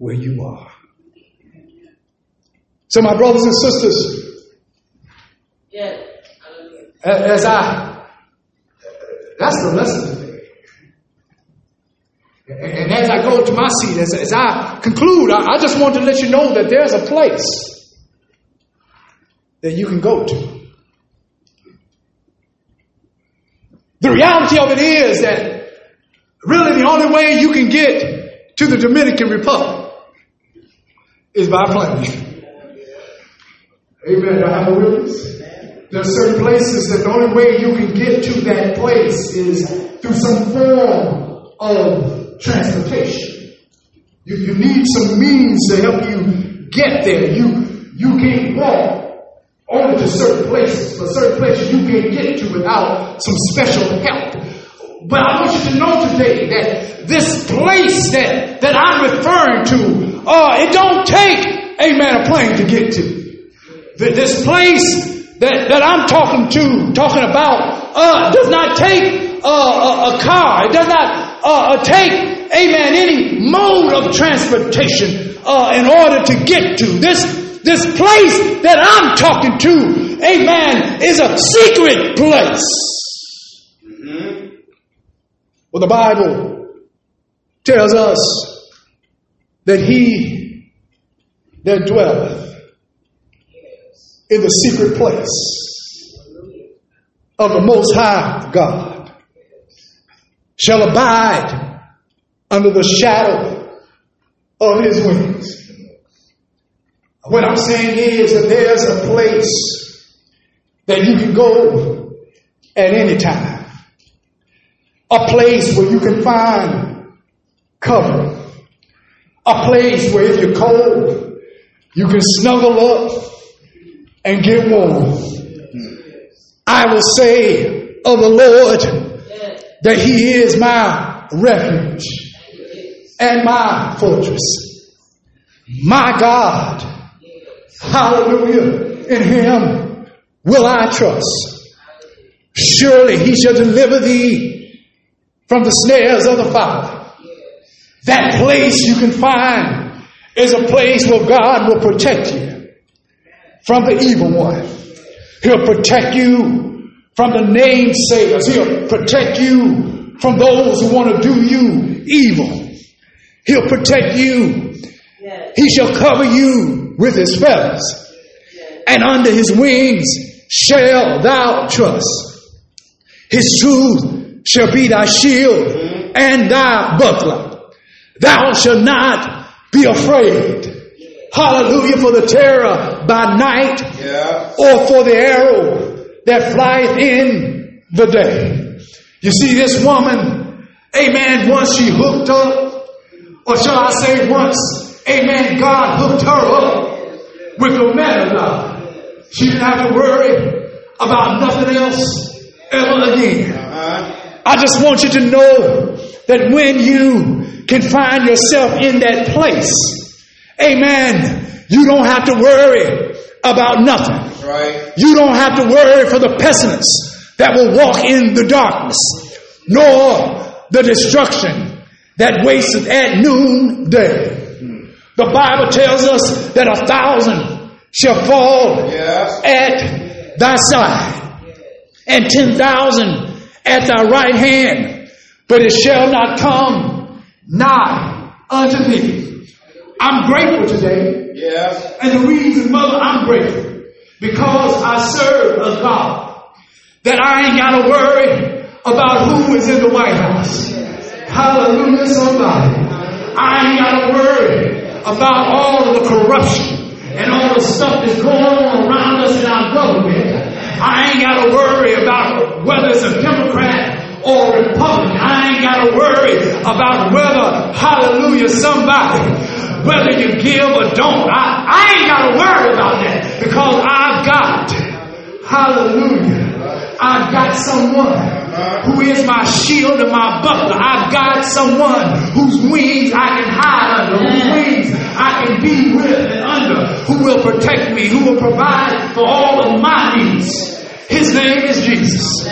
where 0.05 0.15
you 0.15 0.45
are. 0.45 0.71
So, 2.89 3.01
my 3.01 3.17
brothers 3.17 3.45
and 3.45 3.57
sisters, 3.57 4.21
Yes. 5.71 5.99
As 7.03 7.45
I, 7.45 8.07
that's 9.39 9.63
the 9.63 9.73
lesson 9.73 10.25
and 12.47 12.93
as 12.93 13.09
I 13.09 13.23
go 13.23 13.45
to 13.45 13.53
my 13.53 13.69
seat, 13.69 13.99
as, 13.99 14.15
as 14.15 14.33
I 14.33 14.79
conclude, 14.83 15.31
I, 15.31 15.55
I 15.55 15.59
just 15.59 15.81
want 15.81 15.95
to 15.95 16.01
let 16.01 16.21
you 16.21 16.29
know 16.29 16.55
that 16.55 16.69
there's 16.69 16.93
a 16.93 17.07
place 17.07 17.99
that 19.63 19.73
you 19.73 19.87
can 19.87 20.01
go 20.01 20.25
to. 20.27 20.61
The 24.01 24.13
reality 24.13 24.59
of 24.59 24.71
it 24.71 24.79
is 24.79 25.23
that 25.23 25.73
really 26.45 26.81
the 26.81 26.89
only 26.89 27.07
way 27.07 27.41
you 27.41 27.53
can 27.53 27.71
get 27.71 28.57
to 28.59 28.67
the 28.67 28.77
Dominican 28.77 29.31
Republic 29.31 29.74
is 31.35 31.49
by 31.49 31.65
plane. 31.67 32.45
Amen. 34.09 34.45
I 34.45 34.59
have 34.59 34.73
a 34.73 34.79
witness? 34.79 35.39
There 35.91 36.01
are 36.01 36.05
certain 36.05 36.43
places 36.43 36.91
that 36.91 37.05
the 37.05 37.11
only 37.11 37.35
way 37.35 37.59
you 37.59 37.75
can 37.75 37.95
get 37.95 38.25
to 38.25 38.41
that 38.43 38.77
place 38.77 39.35
is 39.35 39.69
through 40.01 40.15
some 40.15 40.53
form 40.53 41.53
of 41.61 42.41
transportation. 42.41 43.55
You, 44.25 44.37
you 44.37 44.55
need 44.55 44.87
some 44.87 45.19
means 45.19 45.69
to 45.71 45.83
help 45.83 46.03
you 46.09 46.69
get 46.71 47.05
there. 47.05 47.33
You 47.33 47.93
you 47.97 48.17
can't 48.19 48.57
walk 48.57 49.05
only 49.69 49.99
to 49.99 50.09
certain 50.09 50.49
places, 50.49 50.99
but 50.99 51.09
certain 51.09 51.39
places 51.39 51.73
you 51.73 51.87
can't 51.87 52.13
get 52.13 52.39
to 52.39 52.53
without 52.53 53.23
some 53.23 53.35
special 53.51 53.99
help. 54.01 54.35
But 55.07 55.21
I 55.21 55.41
want 55.41 55.53
you 55.53 55.71
to 55.71 55.79
know 55.79 56.09
today 56.11 56.49
that 56.49 57.07
this 57.07 57.47
place 57.47 58.13
that, 58.13 58.61
that 58.63 58.75
I'm 58.75 59.11
referring 59.11 59.65
to, 59.67 60.14
uh, 60.27 60.57
it 60.59 60.73
don't 60.73 61.07
take, 61.07 61.47
amen, 61.81 62.23
a 62.23 62.27
plane 62.27 62.57
to 62.57 62.65
get 62.65 62.93
to. 62.95 63.51
This 63.97 64.45
place 64.45 65.15
that, 65.39 65.69
that 65.69 65.83
I'm 65.83 66.07
talking 66.07 66.49
to, 66.51 66.93
talking 66.93 67.23
about, 67.23 67.93
uh, 67.95 68.33
does 68.33 68.49
not 68.51 68.77
take 68.77 69.41
uh, 69.45 69.49
a, 69.49 70.17
a 70.17 70.21
car. 70.21 70.67
It 70.67 70.73
does 70.73 70.89
not 70.89 71.45
uh, 71.45 71.75
uh, 71.75 71.85
take, 71.85 72.13
amen, 72.13 72.95
any 72.95 73.51
mode 73.51 73.93
of 73.93 74.15
transportation 74.15 75.37
uh, 75.45 75.75
in 75.77 75.87
order 75.87 76.25
to 76.25 76.45
get 76.45 76.79
to. 76.79 76.87
This, 76.87 77.61
this 77.63 77.85
place 77.97 78.63
that 78.63 78.79
I'm 78.81 79.17
talking 79.17 79.59
to, 79.59 80.25
amen, 80.25 81.03
is 81.03 81.21
a 81.21 81.37
secret 81.37 82.17
place. 82.17 82.65
Well, 85.71 85.81
the 85.81 85.87
Bible 85.89 86.69
tells 87.65 87.95
us 87.95 88.64
that 89.65 89.81
he 89.81 90.73
that 91.65 91.87
dwelleth 91.87 92.61
in 94.31 94.41
the 94.43 94.49
secret 94.49 94.97
place 94.97 96.19
of 97.39 97.53
the 97.53 97.61
Most 97.61 97.95
High 97.95 98.51
God 98.53 99.13
shall 100.57 100.89
abide 100.89 101.81
under 102.51 102.71
the 102.71 102.83
shadow 102.83 103.79
of 104.61 104.85
his 104.85 105.05
wings. 105.05 105.61
What 107.25 107.45
I'm 107.45 107.57
saying 107.57 107.99
is 107.99 108.35
that 108.35 108.49
there's 108.49 108.85
a 108.85 109.07
place 109.07 110.21
that 110.87 111.05
you 111.05 111.17
can 111.17 111.35
go 111.35 112.13
at 112.77 112.93
any 112.93 113.17
time. 113.19 113.65
A 115.11 115.27
place 115.29 115.77
where 115.77 115.91
you 115.91 116.01
can 116.01 116.23
find 116.23 117.15
cover. 117.81 118.44
A 119.47 119.67
place 119.67 120.13
where 120.13 120.25
if 120.25 120.41
you're 120.41 120.55
cold, 120.55 121.39
you 121.95 122.07
can 122.09 122.21
snuggle 122.21 122.81
up 122.81 123.25
and 124.25 124.43
get 124.43 124.69
warm. 124.71 125.13
I 126.67 126.93
will 126.93 127.03
say 127.03 127.99
of 128.05 128.21
the 128.21 128.29
Lord 128.29 128.81
that 129.83 129.99
He 129.99 130.33
is 130.33 130.57
my 130.57 131.29
refuge 131.33 132.07
and 133.21 133.45
my 133.45 133.97
fortress. 133.99 134.41
My 135.83 136.17
God, 136.19 136.83
hallelujah, 137.81 139.07
in 139.07 139.23
Him 139.23 140.07
will 140.45 140.67
I 140.67 140.91
trust. 140.91 141.77
Surely 142.55 143.19
He 143.19 143.37
shall 143.37 143.55
deliver 143.55 144.01
thee 144.01 144.85
from 145.49 145.65
the 145.65 145.71
snares 145.71 146.27
of 146.27 146.39
the 146.39 146.45
fowler. 146.51 147.04
That 148.05 148.35
place 148.35 148.83
you 148.83 148.97
can 148.97 149.13
find 149.13 150.05
is 150.37 150.53
a 150.53 150.67
place 150.67 151.09
where 151.09 151.27
God 151.27 151.69
will 151.69 151.81
protect 151.81 152.33
you 152.35 152.71
from 153.65 153.85
the 153.85 153.99
evil 154.01 154.31
one. 154.33 154.67
He'll 155.43 155.65
protect 155.65 156.15
you 156.15 156.91
from 157.15 157.31
the 157.31 157.41
namesayers. 157.41 158.53
He'll 158.53 158.89
protect 158.89 159.41
you 159.41 160.17
from 160.21 160.39
those 160.39 160.81
who 160.81 160.95
want 160.95 161.17
to 161.17 161.23
do 161.23 161.43
you 161.43 162.05
evil. 162.07 162.71
He'll 163.47 163.69
protect 163.69 164.17
you. 164.17 164.75
He 165.57 165.71
shall 165.71 165.95
cover 165.95 166.25
you 166.25 166.95
with 166.99 167.17
his 167.17 167.39
feathers, 167.39 167.83
and 168.87 169.03
under 169.03 169.31
his 169.31 169.51
wings 169.53 170.05
shall 170.51 171.23
thou 171.23 171.67
trust. 171.69 172.35
His 173.31 173.59
truth 173.61 174.43
shall 174.47 174.73
be 174.73 174.89
thy 174.89 175.07
shield 175.07 175.67
mm-hmm. 175.69 176.13
and 176.15 176.51
thy 176.51 176.99
buckler. 176.99 177.54
Thou 178.21 178.53
shalt 178.53 178.83
not 178.85 179.49
be 179.73 179.85
afraid. 179.85 180.71
Hallelujah 181.33 181.97
for 181.97 182.13
the 182.13 182.27
terror 182.27 183.05
by 183.09 183.35
night 183.37 183.81
Yeah. 184.01 184.53
or 184.57 184.87
for 184.87 185.03
the 185.05 185.17
arrow 185.17 186.07
that 186.27 186.53
flieth 186.53 186.97
in 186.97 187.83
the 187.93 188.07
day. 188.07 188.79
You 189.21 189.31
see, 189.33 189.55
this 189.55 189.85
woman, 189.85 190.69
amen, 190.95 191.49
once 191.49 191.77
she 191.77 191.89
hooked 191.91 192.31
up, 192.31 192.87
or 193.47 193.57
shall 193.57 193.77
I 193.79 193.91
say 193.91 194.29
once, 194.31 195.03
amen, 195.09 195.59
God 195.59 195.99
hooked 195.99 196.23
her 196.23 196.31
up 196.31 197.01
with 197.59 197.73
the 197.75 197.93
man 197.95 198.29
of 198.29 198.33
God. 198.37 198.89
She 199.33 199.47
didn't 199.47 199.61
have 199.61 199.89
to 199.89 199.95
worry 199.95 200.71
about 201.01 201.41
nothing 201.41 201.75
else 201.77 202.53
ever 202.71 203.13
again. 203.13 203.53
Uh-huh. 203.53 204.41
I 204.47 204.57
just 204.61 204.83
want 204.85 205.03
you 205.03 205.09
to 205.11 205.21
know 205.31 205.94
that 206.27 206.51
when 206.53 206.79
you 206.79 207.65
can 207.67 207.83
find 207.83 208.27
yourself 208.27 208.81
in 208.83 209.01
that 209.01 209.29
place, 209.29 209.73
amen, 210.61 211.65
you 211.69 211.87
don't 211.87 212.05
have 212.05 212.25
to 212.25 212.35
worry 212.35 213.15
about 213.43 213.81
nothing. 213.85 214.47
Right. 214.49 214.93
You 214.97 215.15
don't 215.15 215.35
have 215.35 215.57
to 215.59 215.65
worry 215.69 216.09
for 216.09 216.19
the 216.19 216.37
pestilence 216.39 217.35
that 217.39 217.55
will 217.55 217.77
walk 217.77 218.05
in 218.05 218.35
the 218.35 218.47
darkness, 218.47 218.97
nor 219.69 220.65
the 220.71 220.83
destruction 220.83 221.83
that 222.19 222.45
wasteth 222.45 222.87
at 222.89 223.19
noonday. 223.23 224.59
Hmm. 224.61 224.91
The 225.17 225.25
Bible 225.33 225.71
tells 225.71 226.05
us 226.05 226.53
that 226.55 226.69
a 226.69 226.87
thousand 226.87 227.71
shall 227.93 228.25
fall 228.27 228.89
Yes. 228.91 229.41
at 229.45 230.39
thy 230.39 230.57
side, 230.57 231.39
and 232.07 232.29
ten 232.31 232.57
thousand 232.57 233.09
at 233.65 233.89
thy 233.89 234.05
right 234.05 234.35
hand, 234.35 234.94
but 235.55 235.63
it 235.63 235.71
shall 235.71 236.11
not 236.11 236.37
come 236.41 237.23
nigh 237.47 238.35
unto 238.51 238.83
thee. 238.91 239.47
I'm 240.01 240.27
grateful 240.27 240.67
today 240.67 241.31
Yes. 241.37 241.95
and 242.03 242.11
the 242.11 242.27
reason, 242.27 242.73
mother, 242.73 242.97
I'm 242.97 243.25
grateful 243.25 243.85
because 244.21 244.83
I 244.83 244.99
serve 244.99 245.59
a 245.59 245.81
God 245.81 246.43
that 247.05 247.21
I 247.23 247.47
ain't 247.47 247.57
got 247.57 247.83
to 247.83 247.89
worry 247.89 248.67
about 248.85 249.29
who 249.29 249.55
is 249.55 249.69
in 249.69 249.81
the 249.85 249.91
White 249.95 250.17
House. 250.17 250.73
Hallelujah, 251.29 252.07
somebody. 252.09 252.75
I 253.39 253.71
ain't 253.71 253.79
got 253.79 253.95
to 254.01 254.13
worry 254.13 254.89
about 255.03 255.55
all 255.55 255.89
of 255.89 256.03
the 256.03 256.09
corruption 256.09 256.99
and 257.15 257.31
all 257.31 257.55
the 257.55 257.61
stuff 257.61 258.05
that's 258.05 258.21
going 258.21 258.43
on 258.43 258.89
around 258.91 259.21
us 259.23 259.39
in 259.39 259.47
our 259.47 259.73
government. 259.73 260.35
I 260.83 261.13
ain't 261.13 261.21
got 261.23 261.45
to 261.45 261.51
worry 261.55 261.95
about 261.95 262.65
whether 262.67 262.89
it's 262.89 263.05
a 263.05 263.23
Democrat 263.23 263.94
or 264.25 264.57
Republican. 264.57 265.17
I 265.21 265.53
ain't 265.53 265.63
got 265.63 265.85
to 265.85 265.91
worry 265.97 266.37
about 266.65 267.13
whether, 267.13 267.73
hallelujah, 267.77 268.49
somebody, 268.49 269.21
whether 269.85 270.13
you 270.19 270.41
give 270.41 270.65
or 270.65 270.89
don't. 270.97 271.29
I, 271.29 271.65
I 271.69 271.81
ain't 271.93 272.09
got 272.09 272.23
to 272.29 272.39
worry 272.41 272.73
about 272.73 273.05
that 273.05 273.41
because 273.45 273.77
I've 273.85 274.25
got, 274.25 274.73
hallelujah, 275.45 276.97
I've 277.01 277.33
got 277.33 277.53
someone 277.53 278.45
who 278.85 279.01
is 279.03 279.27
my 279.27 279.45
shield 279.45 280.01
and 280.01 280.11
my 280.11 280.41
buckler. 280.43 280.79
I've 280.81 281.13
got 281.13 281.45
someone 281.45 282.19
whose 282.33 282.61
wings 282.71 283.13
I 283.13 283.29
can 283.41 283.49
hide 283.51 284.01
under, 284.01 284.19
whose 284.25 284.45
wings 284.45 284.95
I 285.17 285.45
can 285.45 285.61
be 285.61 285.95
with 285.97 286.31
and 286.31 286.45
under, 286.45 286.87
who 287.05 287.25
will 287.25 287.43
protect 287.43 287.95
me, 287.95 288.09
who 288.09 288.31
will 288.31 288.41
provide 288.41 289.13
for 289.13 289.27
all 289.27 289.75
of 289.75 289.81
my 289.83 290.17
needs. 290.17 290.84
His 291.09 291.35
name 291.35 291.65
is 291.65 291.85
Jesus. 291.85 292.45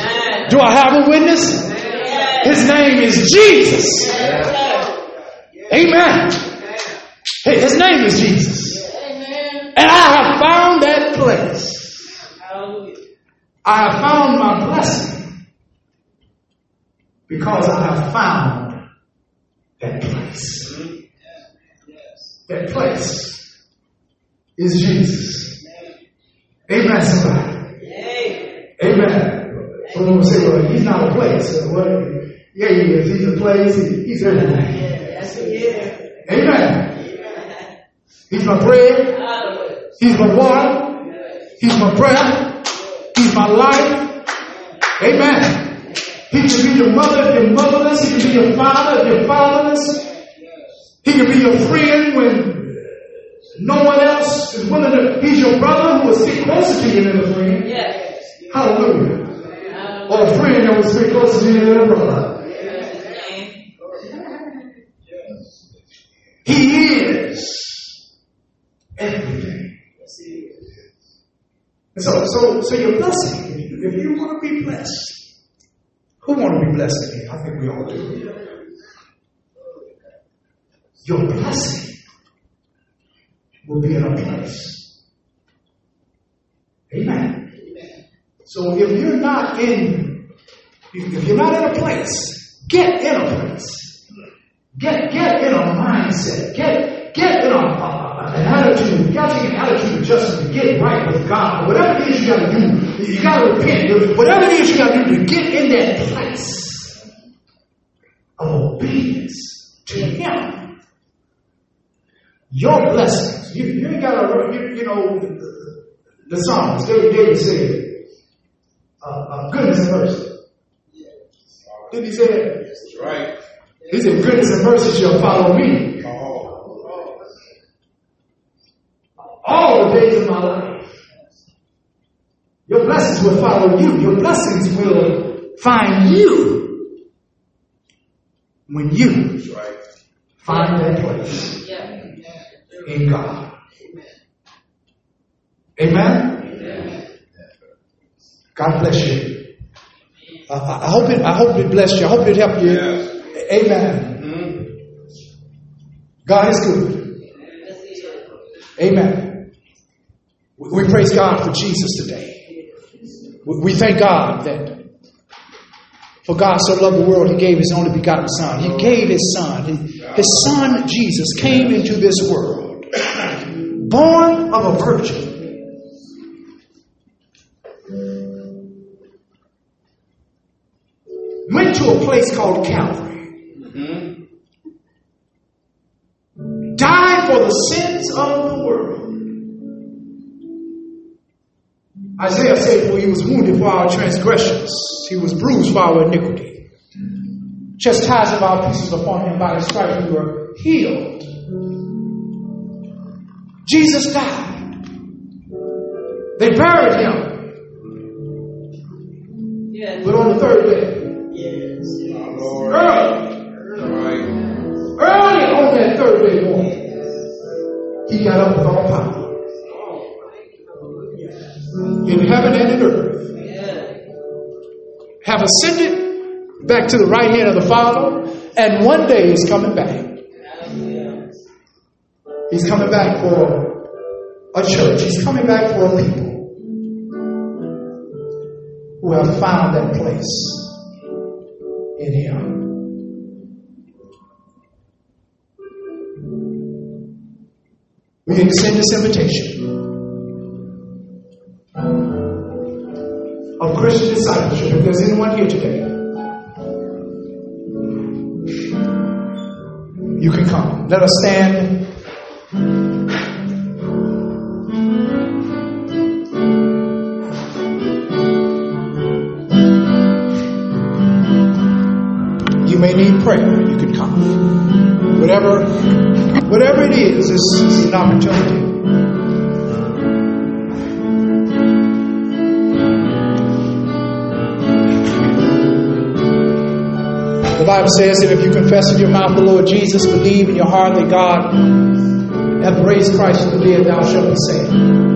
Do 0.50 0.58
I 0.60 0.70
have 0.72 1.06
a 1.06 1.10
witness? 1.10 1.70
His 2.44 2.68
name 2.68 2.98
is 3.02 3.30
Jesus. 3.32 4.10
Amen. 5.72 6.30
Hey, 7.44 7.60
his 7.60 7.76
name 7.76 8.04
is 8.04 8.20
Jesus. 8.20 8.84
And 9.76 9.90
I 9.90 10.12
have 10.16 10.40
found 10.40 10.82
that 10.82 11.14
place. 11.14 11.72
I 13.64 13.76
have 13.78 14.00
found 14.00 14.38
my 14.38 14.66
blessing 14.66 15.46
because 17.28 17.68
I 17.68 17.94
have 17.94 18.12
found 18.12 18.90
that 19.80 20.02
place. 20.02 20.74
That 22.48 22.68
place 22.70 23.66
is 24.58 24.80
Jesus. 24.80 25.66
Amen, 26.70 27.02
somebody. 27.02 27.51
Amen. 28.84 29.82
Someone 29.92 30.16
will 30.16 30.24
say, 30.24 30.48
well, 30.48 30.66
he's 30.72 30.84
not 30.84 31.08
a 31.10 31.14
place. 31.14 31.60
Well, 31.70 32.02
yeah, 32.54 32.68
he 32.68 32.92
is. 32.92 33.10
He's 33.18 33.28
a 33.28 33.36
place. 33.36 33.76
He- 33.76 34.02
He's 34.04 34.22
everything. 34.22 34.56
Amen. 36.30 37.86
He's 38.30 38.44
my 38.44 38.58
bread. 38.58 39.18
He's 40.00 40.18
my 40.18 40.34
water. 40.34 41.14
He's 41.60 41.78
my 41.78 41.94
breath. 41.94 42.68
He's 43.16 43.34
my 43.34 43.46
life. 43.46 44.24
Amen. 45.02 45.94
He 46.30 46.48
can 46.48 46.62
be 46.72 46.78
your 46.78 46.92
mother 46.94 47.28
if 47.28 47.34
you're 47.42 47.50
motherless. 47.52 48.02
He 48.08 48.20
can 48.20 48.28
be 48.30 48.34
your 48.48 48.56
father 48.56 49.00
if 49.06 49.06
you're 49.14 49.26
fatherless. 49.26 50.08
He 51.04 51.12
can 51.12 51.26
be 51.26 51.38
your 51.38 51.58
friend 51.68 52.16
when 52.16 52.76
no 53.60 53.82
one 53.84 54.00
else 54.00 54.54
is 54.54 54.70
willing 54.70 54.92
to. 54.92 55.20
He's 55.20 55.40
your 55.40 55.58
brother 55.58 55.98
who 56.00 56.08
will 56.08 56.14
stick 56.16 56.44
closer 56.44 56.80
to 56.82 56.88
you 56.96 57.02
than 57.04 57.20
a 57.20 57.34
friend. 57.34 57.68
Hallelujah. 58.52 59.22
Or 60.10 60.26
a 60.26 60.36
friend 60.36 60.68
that 60.68 60.76
will 60.76 60.82
stick 60.82 61.10
closer 61.10 61.52
to 61.52 61.86
brother. 61.86 62.32
He 66.44 66.86
is 66.96 68.18
everything. 68.98 69.78
And 71.94 72.04
so, 72.04 72.24
so, 72.26 72.60
so 72.62 72.74
your 72.74 72.96
blessing, 72.98 73.52
if 73.52 73.70
you, 73.70 73.88
if 73.88 73.94
you 73.94 74.16
want 74.16 74.42
to 74.42 74.48
be 74.48 74.64
blessed, 74.64 75.12
who 76.20 76.34
want 76.34 76.54
to 76.54 76.70
be 76.70 76.76
blessed 76.76 77.14
here? 77.14 77.30
I 77.30 77.42
think 77.42 77.60
we 77.60 77.68
all 77.68 77.86
do. 77.86 78.32
Your 81.04 81.26
blessing 81.26 81.96
will 83.66 83.80
be 83.80 83.94
in 83.94 84.04
a 84.04 84.14
place. 84.14 85.04
Amen. 86.94 87.41
So 88.52 88.76
if 88.76 89.00
you're 89.00 89.16
not 89.16 89.58
in, 89.58 90.30
if 90.92 91.24
you're 91.24 91.38
not 91.38 91.54
in 91.54 91.70
a 91.70 91.74
place, 91.74 92.62
get 92.68 93.00
in 93.00 93.18
a 93.18 93.24
place. 93.24 94.12
Get 94.76 95.10
get 95.10 95.42
in 95.42 95.54
a 95.54 95.72
mindset. 95.72 96.54
Get 96.54 97.14
get 97.14 97.44
in 97.46 97.50
a, 97.50 97.56
an 97.56 98.44
attitude. 98.44 99.06
You 99.06 99.14
gotta 99.14 99.40
take 99.40 99.52
an 99.52 99.56
attitude 99.56 100.02
adjustment 100.02 100.48
to 100.48 100.52
get 100.52 100.82
right 100.82 101.10
with 101.10 101.26
God. 101.26 101.66
Whatever 101.66 102.02
it 102.02 102.08
is 102.08 102.20
you 102.20 102.26
gotta 102.26 102.52
do, 102.52 103.10
you 103.10 103.22
gotta 103.22 103.52
repent. 103.54 104.18
Whatever 104.18 104.44
it 104.44 104.60
is 104.60 104.70
you 104.70 104.76
gotta 104.76 105.02
do 105.02 105.16
to 105.16 105.24
get 105.24 105.54
in 105.54 105.70
that 105.70 106.08
place 106.08 107.10
of 108.38 108.48
obedience 108.48 109.80
to 109.86 109.98
Him. 109.98 110.82
Your 112.50 112.90
blessings. 112.90 113.56
You, 113.56 113.64
you 113.64 113.88
ain't 113.88 114.02
gotta, 114.02 114.54
you, 114.54 114.76
you 114.76 114.84
know, 114.84 115.18
the, 115.20 115.86
the 116.28 116.36
Psalms, 116.36 116.84
David, 116.84 117.16
David 117.16 117.38
said, 117.38 117.91
uh, 119.04 119.08
uh, 119.08 119.50
goodness 119.50 119.78
and 119.80 119.90
mercy. 119.90 120.28
Did 121.92 122.04
he 122.04 122.12
say 122.12 122.26
that? 122.26 122.64
That's 122.64 122.96
right. 123.02 123.38
He 123.90 124.00
said, 124.00 124.22
goodness 124.22 124.50
and 124.50 124.64
mercy 124.64 125.00
shall 125.00 125.20
follow 125.20 125.54
me 125.56 126.02
all 129.44 129.92
the 129.92 130.00
days 130.00 130.22
of 130.22 130.28
my 130.30 130.38
life. 130.38 131.06
Your 132.68 132.84
blessings 132.86 133.26
will 133.26 133.36
follow 133.38 133.78
you. 133.78 134.00
Your 134.00 134.16
blessings 134.16 134.76
will 134.76 135.50
find 135.58 136.16
you 136.16 137.10
when 138.68 138.90
you 138.94 139.38
find 140.38 140.80
that 140.80 141.00
place 141.00 141.68
in 142.86 143.10
God. 143.10 143.52
Amen. 143.80 144.04
Amen? 145.80 146.41
God 148.62 148.80
bless 148.80 149.06
you. 149.06 149.54
I, 150.50 150.54
I 150.54 150.86
I 150.86 150.90
hope 150.90 151.10
it, 151.10 151.20
I 151.22 151.32
hope 151.36 151.56
it 151.58 151.70
blessed 151.70 151.98
you. 152.00 152.06
I 152.06 152.08
hope 152.08 152.26
it 152.28 152.36
helped 152.36 152.62
you. 152.62 152.78
Amen. 153.50 153.94
Mhm. 154.22 154.66
God 156.26 156.48
is 156.50 156.60
good. 156.60 157.20
Amen. 158.80 159.52
We 160.58 160.70
we 160.70 160.88
praise 160.90 161.12
God 161.14 161.44
for 161.44 161.52
Jesus 161.52 161.90
today. 161.98 162.70
We 163.46 163.58
we 163.64 163.74
thank 163.74 163.98
God 163.98 164.44
that 164.44 164.78
for 166.24 166.36
God 166.36 166.58
so 166.58 166.74
loved 166.74 166.98
the 166.98 167.06
world, 167.10 167.30
He 167.30 167.36
gave 167.36 167.58
His 167.58 167.72
only 167.76 167.90
begotten 167.98 168.28
Son. 168.28 168.60
He 168.62 168.76
gave 168.76 169.08
His 169.08 169.34
Son. 169.36 169.64
He- 169.64 170.00
His 170.14 170.44
Son, 170.46 170.86
Jesus, 170.86 171.32
came 171.40 171.72
into 171.72 171.94
this 171.94 172.16
world, 172.30 172.84
born 173.88 174.52
of 174.52 174.74
a 174.74 174.78
virgin. 174.84 175.31
Went 181.54 181.74
to 181.76 181.90
a 181.90 181.98
place 182.04 182.34
called 182.36 182.66
Calvary, 182.66 183.10
Mm-hmm. 183.72 184.22
died 186.76 187.26
for 187.28 187.38
the 187.44 187.50
sins 187.70 188.10
of 188.16 188.50
the 188.50 188.64
world. 188.64 188.98
Isaiah 192.20 192.56
said, 192.56 192.90
For 192.90 192.98
he 192.98 193.06
was 193.08 193.24
wounded 193.24 193.58
for 193.58 193.66
our 193.66 193.88
transgressions, 193.88 194.70
he 195.08 195.16
was 195.16 195.32
bruised 195.34 195.72
for 195.72 195.80
our 195.80 196.06
iniquity. 196.06 196.70
Chastisement 197.78 198.42
of 198.42 198.50
our 198.50 198.68
peace 198.70 198.82
was 198.90 199.00
upon 199.00 199.28
him, 199.28 199.38
by 199.38 199.54
his 199.56 199.64
stripes 199.66 200.04
we 200.06 200.12
were 200.12 200.54
healed. 200.58 201.22
Jesus 203.68 204.12
died. 204.12 204.84
They 206.38 206.50
buried 206.50 207.00
him, 207.00 207.16
Yes. 209.72 210.04
but 210.04 210.14
on 210.14 210.28
the 210.34 210.38
third 210.38 210.66
day, 210.66 211.01
Lord. 211.34 212.74
early, 212.74 213.32
early 215.00 215.44
on 215.48 215.74
that 215.74 215.96
third 215.96 216.26
day 216.26 216.44
morning, 216.44 216.78
he 218.10 218.24
got 218.24 218.38
up 218.38 218.58
with 218.58 218.66
all 218.66 218.86
power 218.86 219.22
in 222.06 222.26
heaven 222.26 222.52
and 222.54 222.70
in 222.72 222.82
earth. 222.82 223.12
Have 225.24 225.42
ascended 225.42 226.66
back 226.66 226.88
to 226.88 226.98
the 226.98 227.06
right 227.06 227.30
hand 227.30 227.48
of 227.48 227.54
the 227.54 227.62
Father, 227.62 228.28
and 228.58 228.84
one 228.84 229.06
day 229.06 229.30
he's 229.30 229.48
coming 229.48 229.74
back. 229.74 230.08
He's 232.50 232.68
coming 232.68 232.90
back 232.90 233.22
for 233.22 233.88
a 234.54 234.62
church. 234.68 235.00
He's 235.00 235.24
coming 235.24 235.46
back 235.46 235.70
for 235.70 235.86
a 235.86 235.96
people 235.96 236.32
who 239.00 239.12
have 239.12 239.40
found 239.40 239.74
that 239.74 239.94
place 239.94 240.61
in 242.02 242.12
Him. 242.12 242.62
We 248.26 248.40
extend 248.42 248.76
this 248.76 248.92
invitation 248.94 249.62
of 253.60 253.76
Christian 253.76 254.14
discipleship. 254.14 254.72
If 254.74 254.84
there's 254.84 255.02
anyone 255.02 255.36
here 255.36 255.48
today, 255.48 255.78
you 260.20 260.30
can 260.30 260.48
come. 260.48 260.88
Let 260.88 261.02
us 261.02 261.10
stand. 261.20 262.81
You 273.40 273.76
can 273.76 273.94
come. 273.94 275.20
Whatever, 275.20 275.64
whatever 276.48 276.82
it 276.82 276.92
is, 276.94 277.30
is 277.30 277.84
an 277.86 277.94
opportunity. 277.94 278.62
The 287.58 287.66
Bible 287.66 287.88
says 287.96 288.18
that 288.20 288.32
if 288.32 288.44
you 288.44 288.50
confess 288.50 288.92
in 288.92 289.00
your 289.00 289.10
mouth 289.10 289.36
the 289.36 289.42
Lord 289.42 289.66
Jesus, 289.68 290.04
believe 290.04 290.48
in 290.48 290.56
your 290.56 290.66
heart 290.66 290.96
that 290.96 291.08
God 291.08 291.54
hath 292.64 292.84
raised 292.84 293.14
Christ 293.14 293.48
from 293.48 293.60
the 293.60 293.64
dead, 293.64 293.86
thou 293.86 294.02
shalt 294.02 294.28
be 294.28 294.36
saved. 294.48 295.11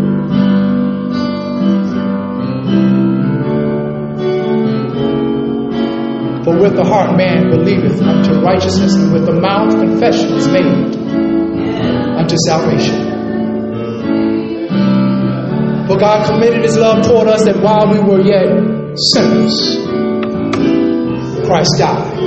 For 6.47 6.57
with 6.57 6.77
the 6.77 6.85
heart 6.85 7.17
man 7.19 7.51
believeth 7.51 8.01
unto 8.01 8.39
righteousness, 8.39 8.95
and 8.95 9.13
with 9.13 9.27
the 9.27 9.33
mouth 9.33 9.73
confession 9.81 10.33
is 10.35 10.47
made 10.47 10.95
unto 12.15 12.37
salvation. 12.47 13.03
For 15.89 15.97
God 15.99 16.25
committed 16.31 16.63
his 16.63 16.77
love 16.79 17.05
toward 17.05 17.27
us 17.27 17.45
that 17.47 17.61
while 17.61 17.91
we 17.91 17.99
were 17.99 18.21
yet 18.23 18.47
sinners, 19.11 19.59
Christ 21.49 21.73
died. 21.79 22.26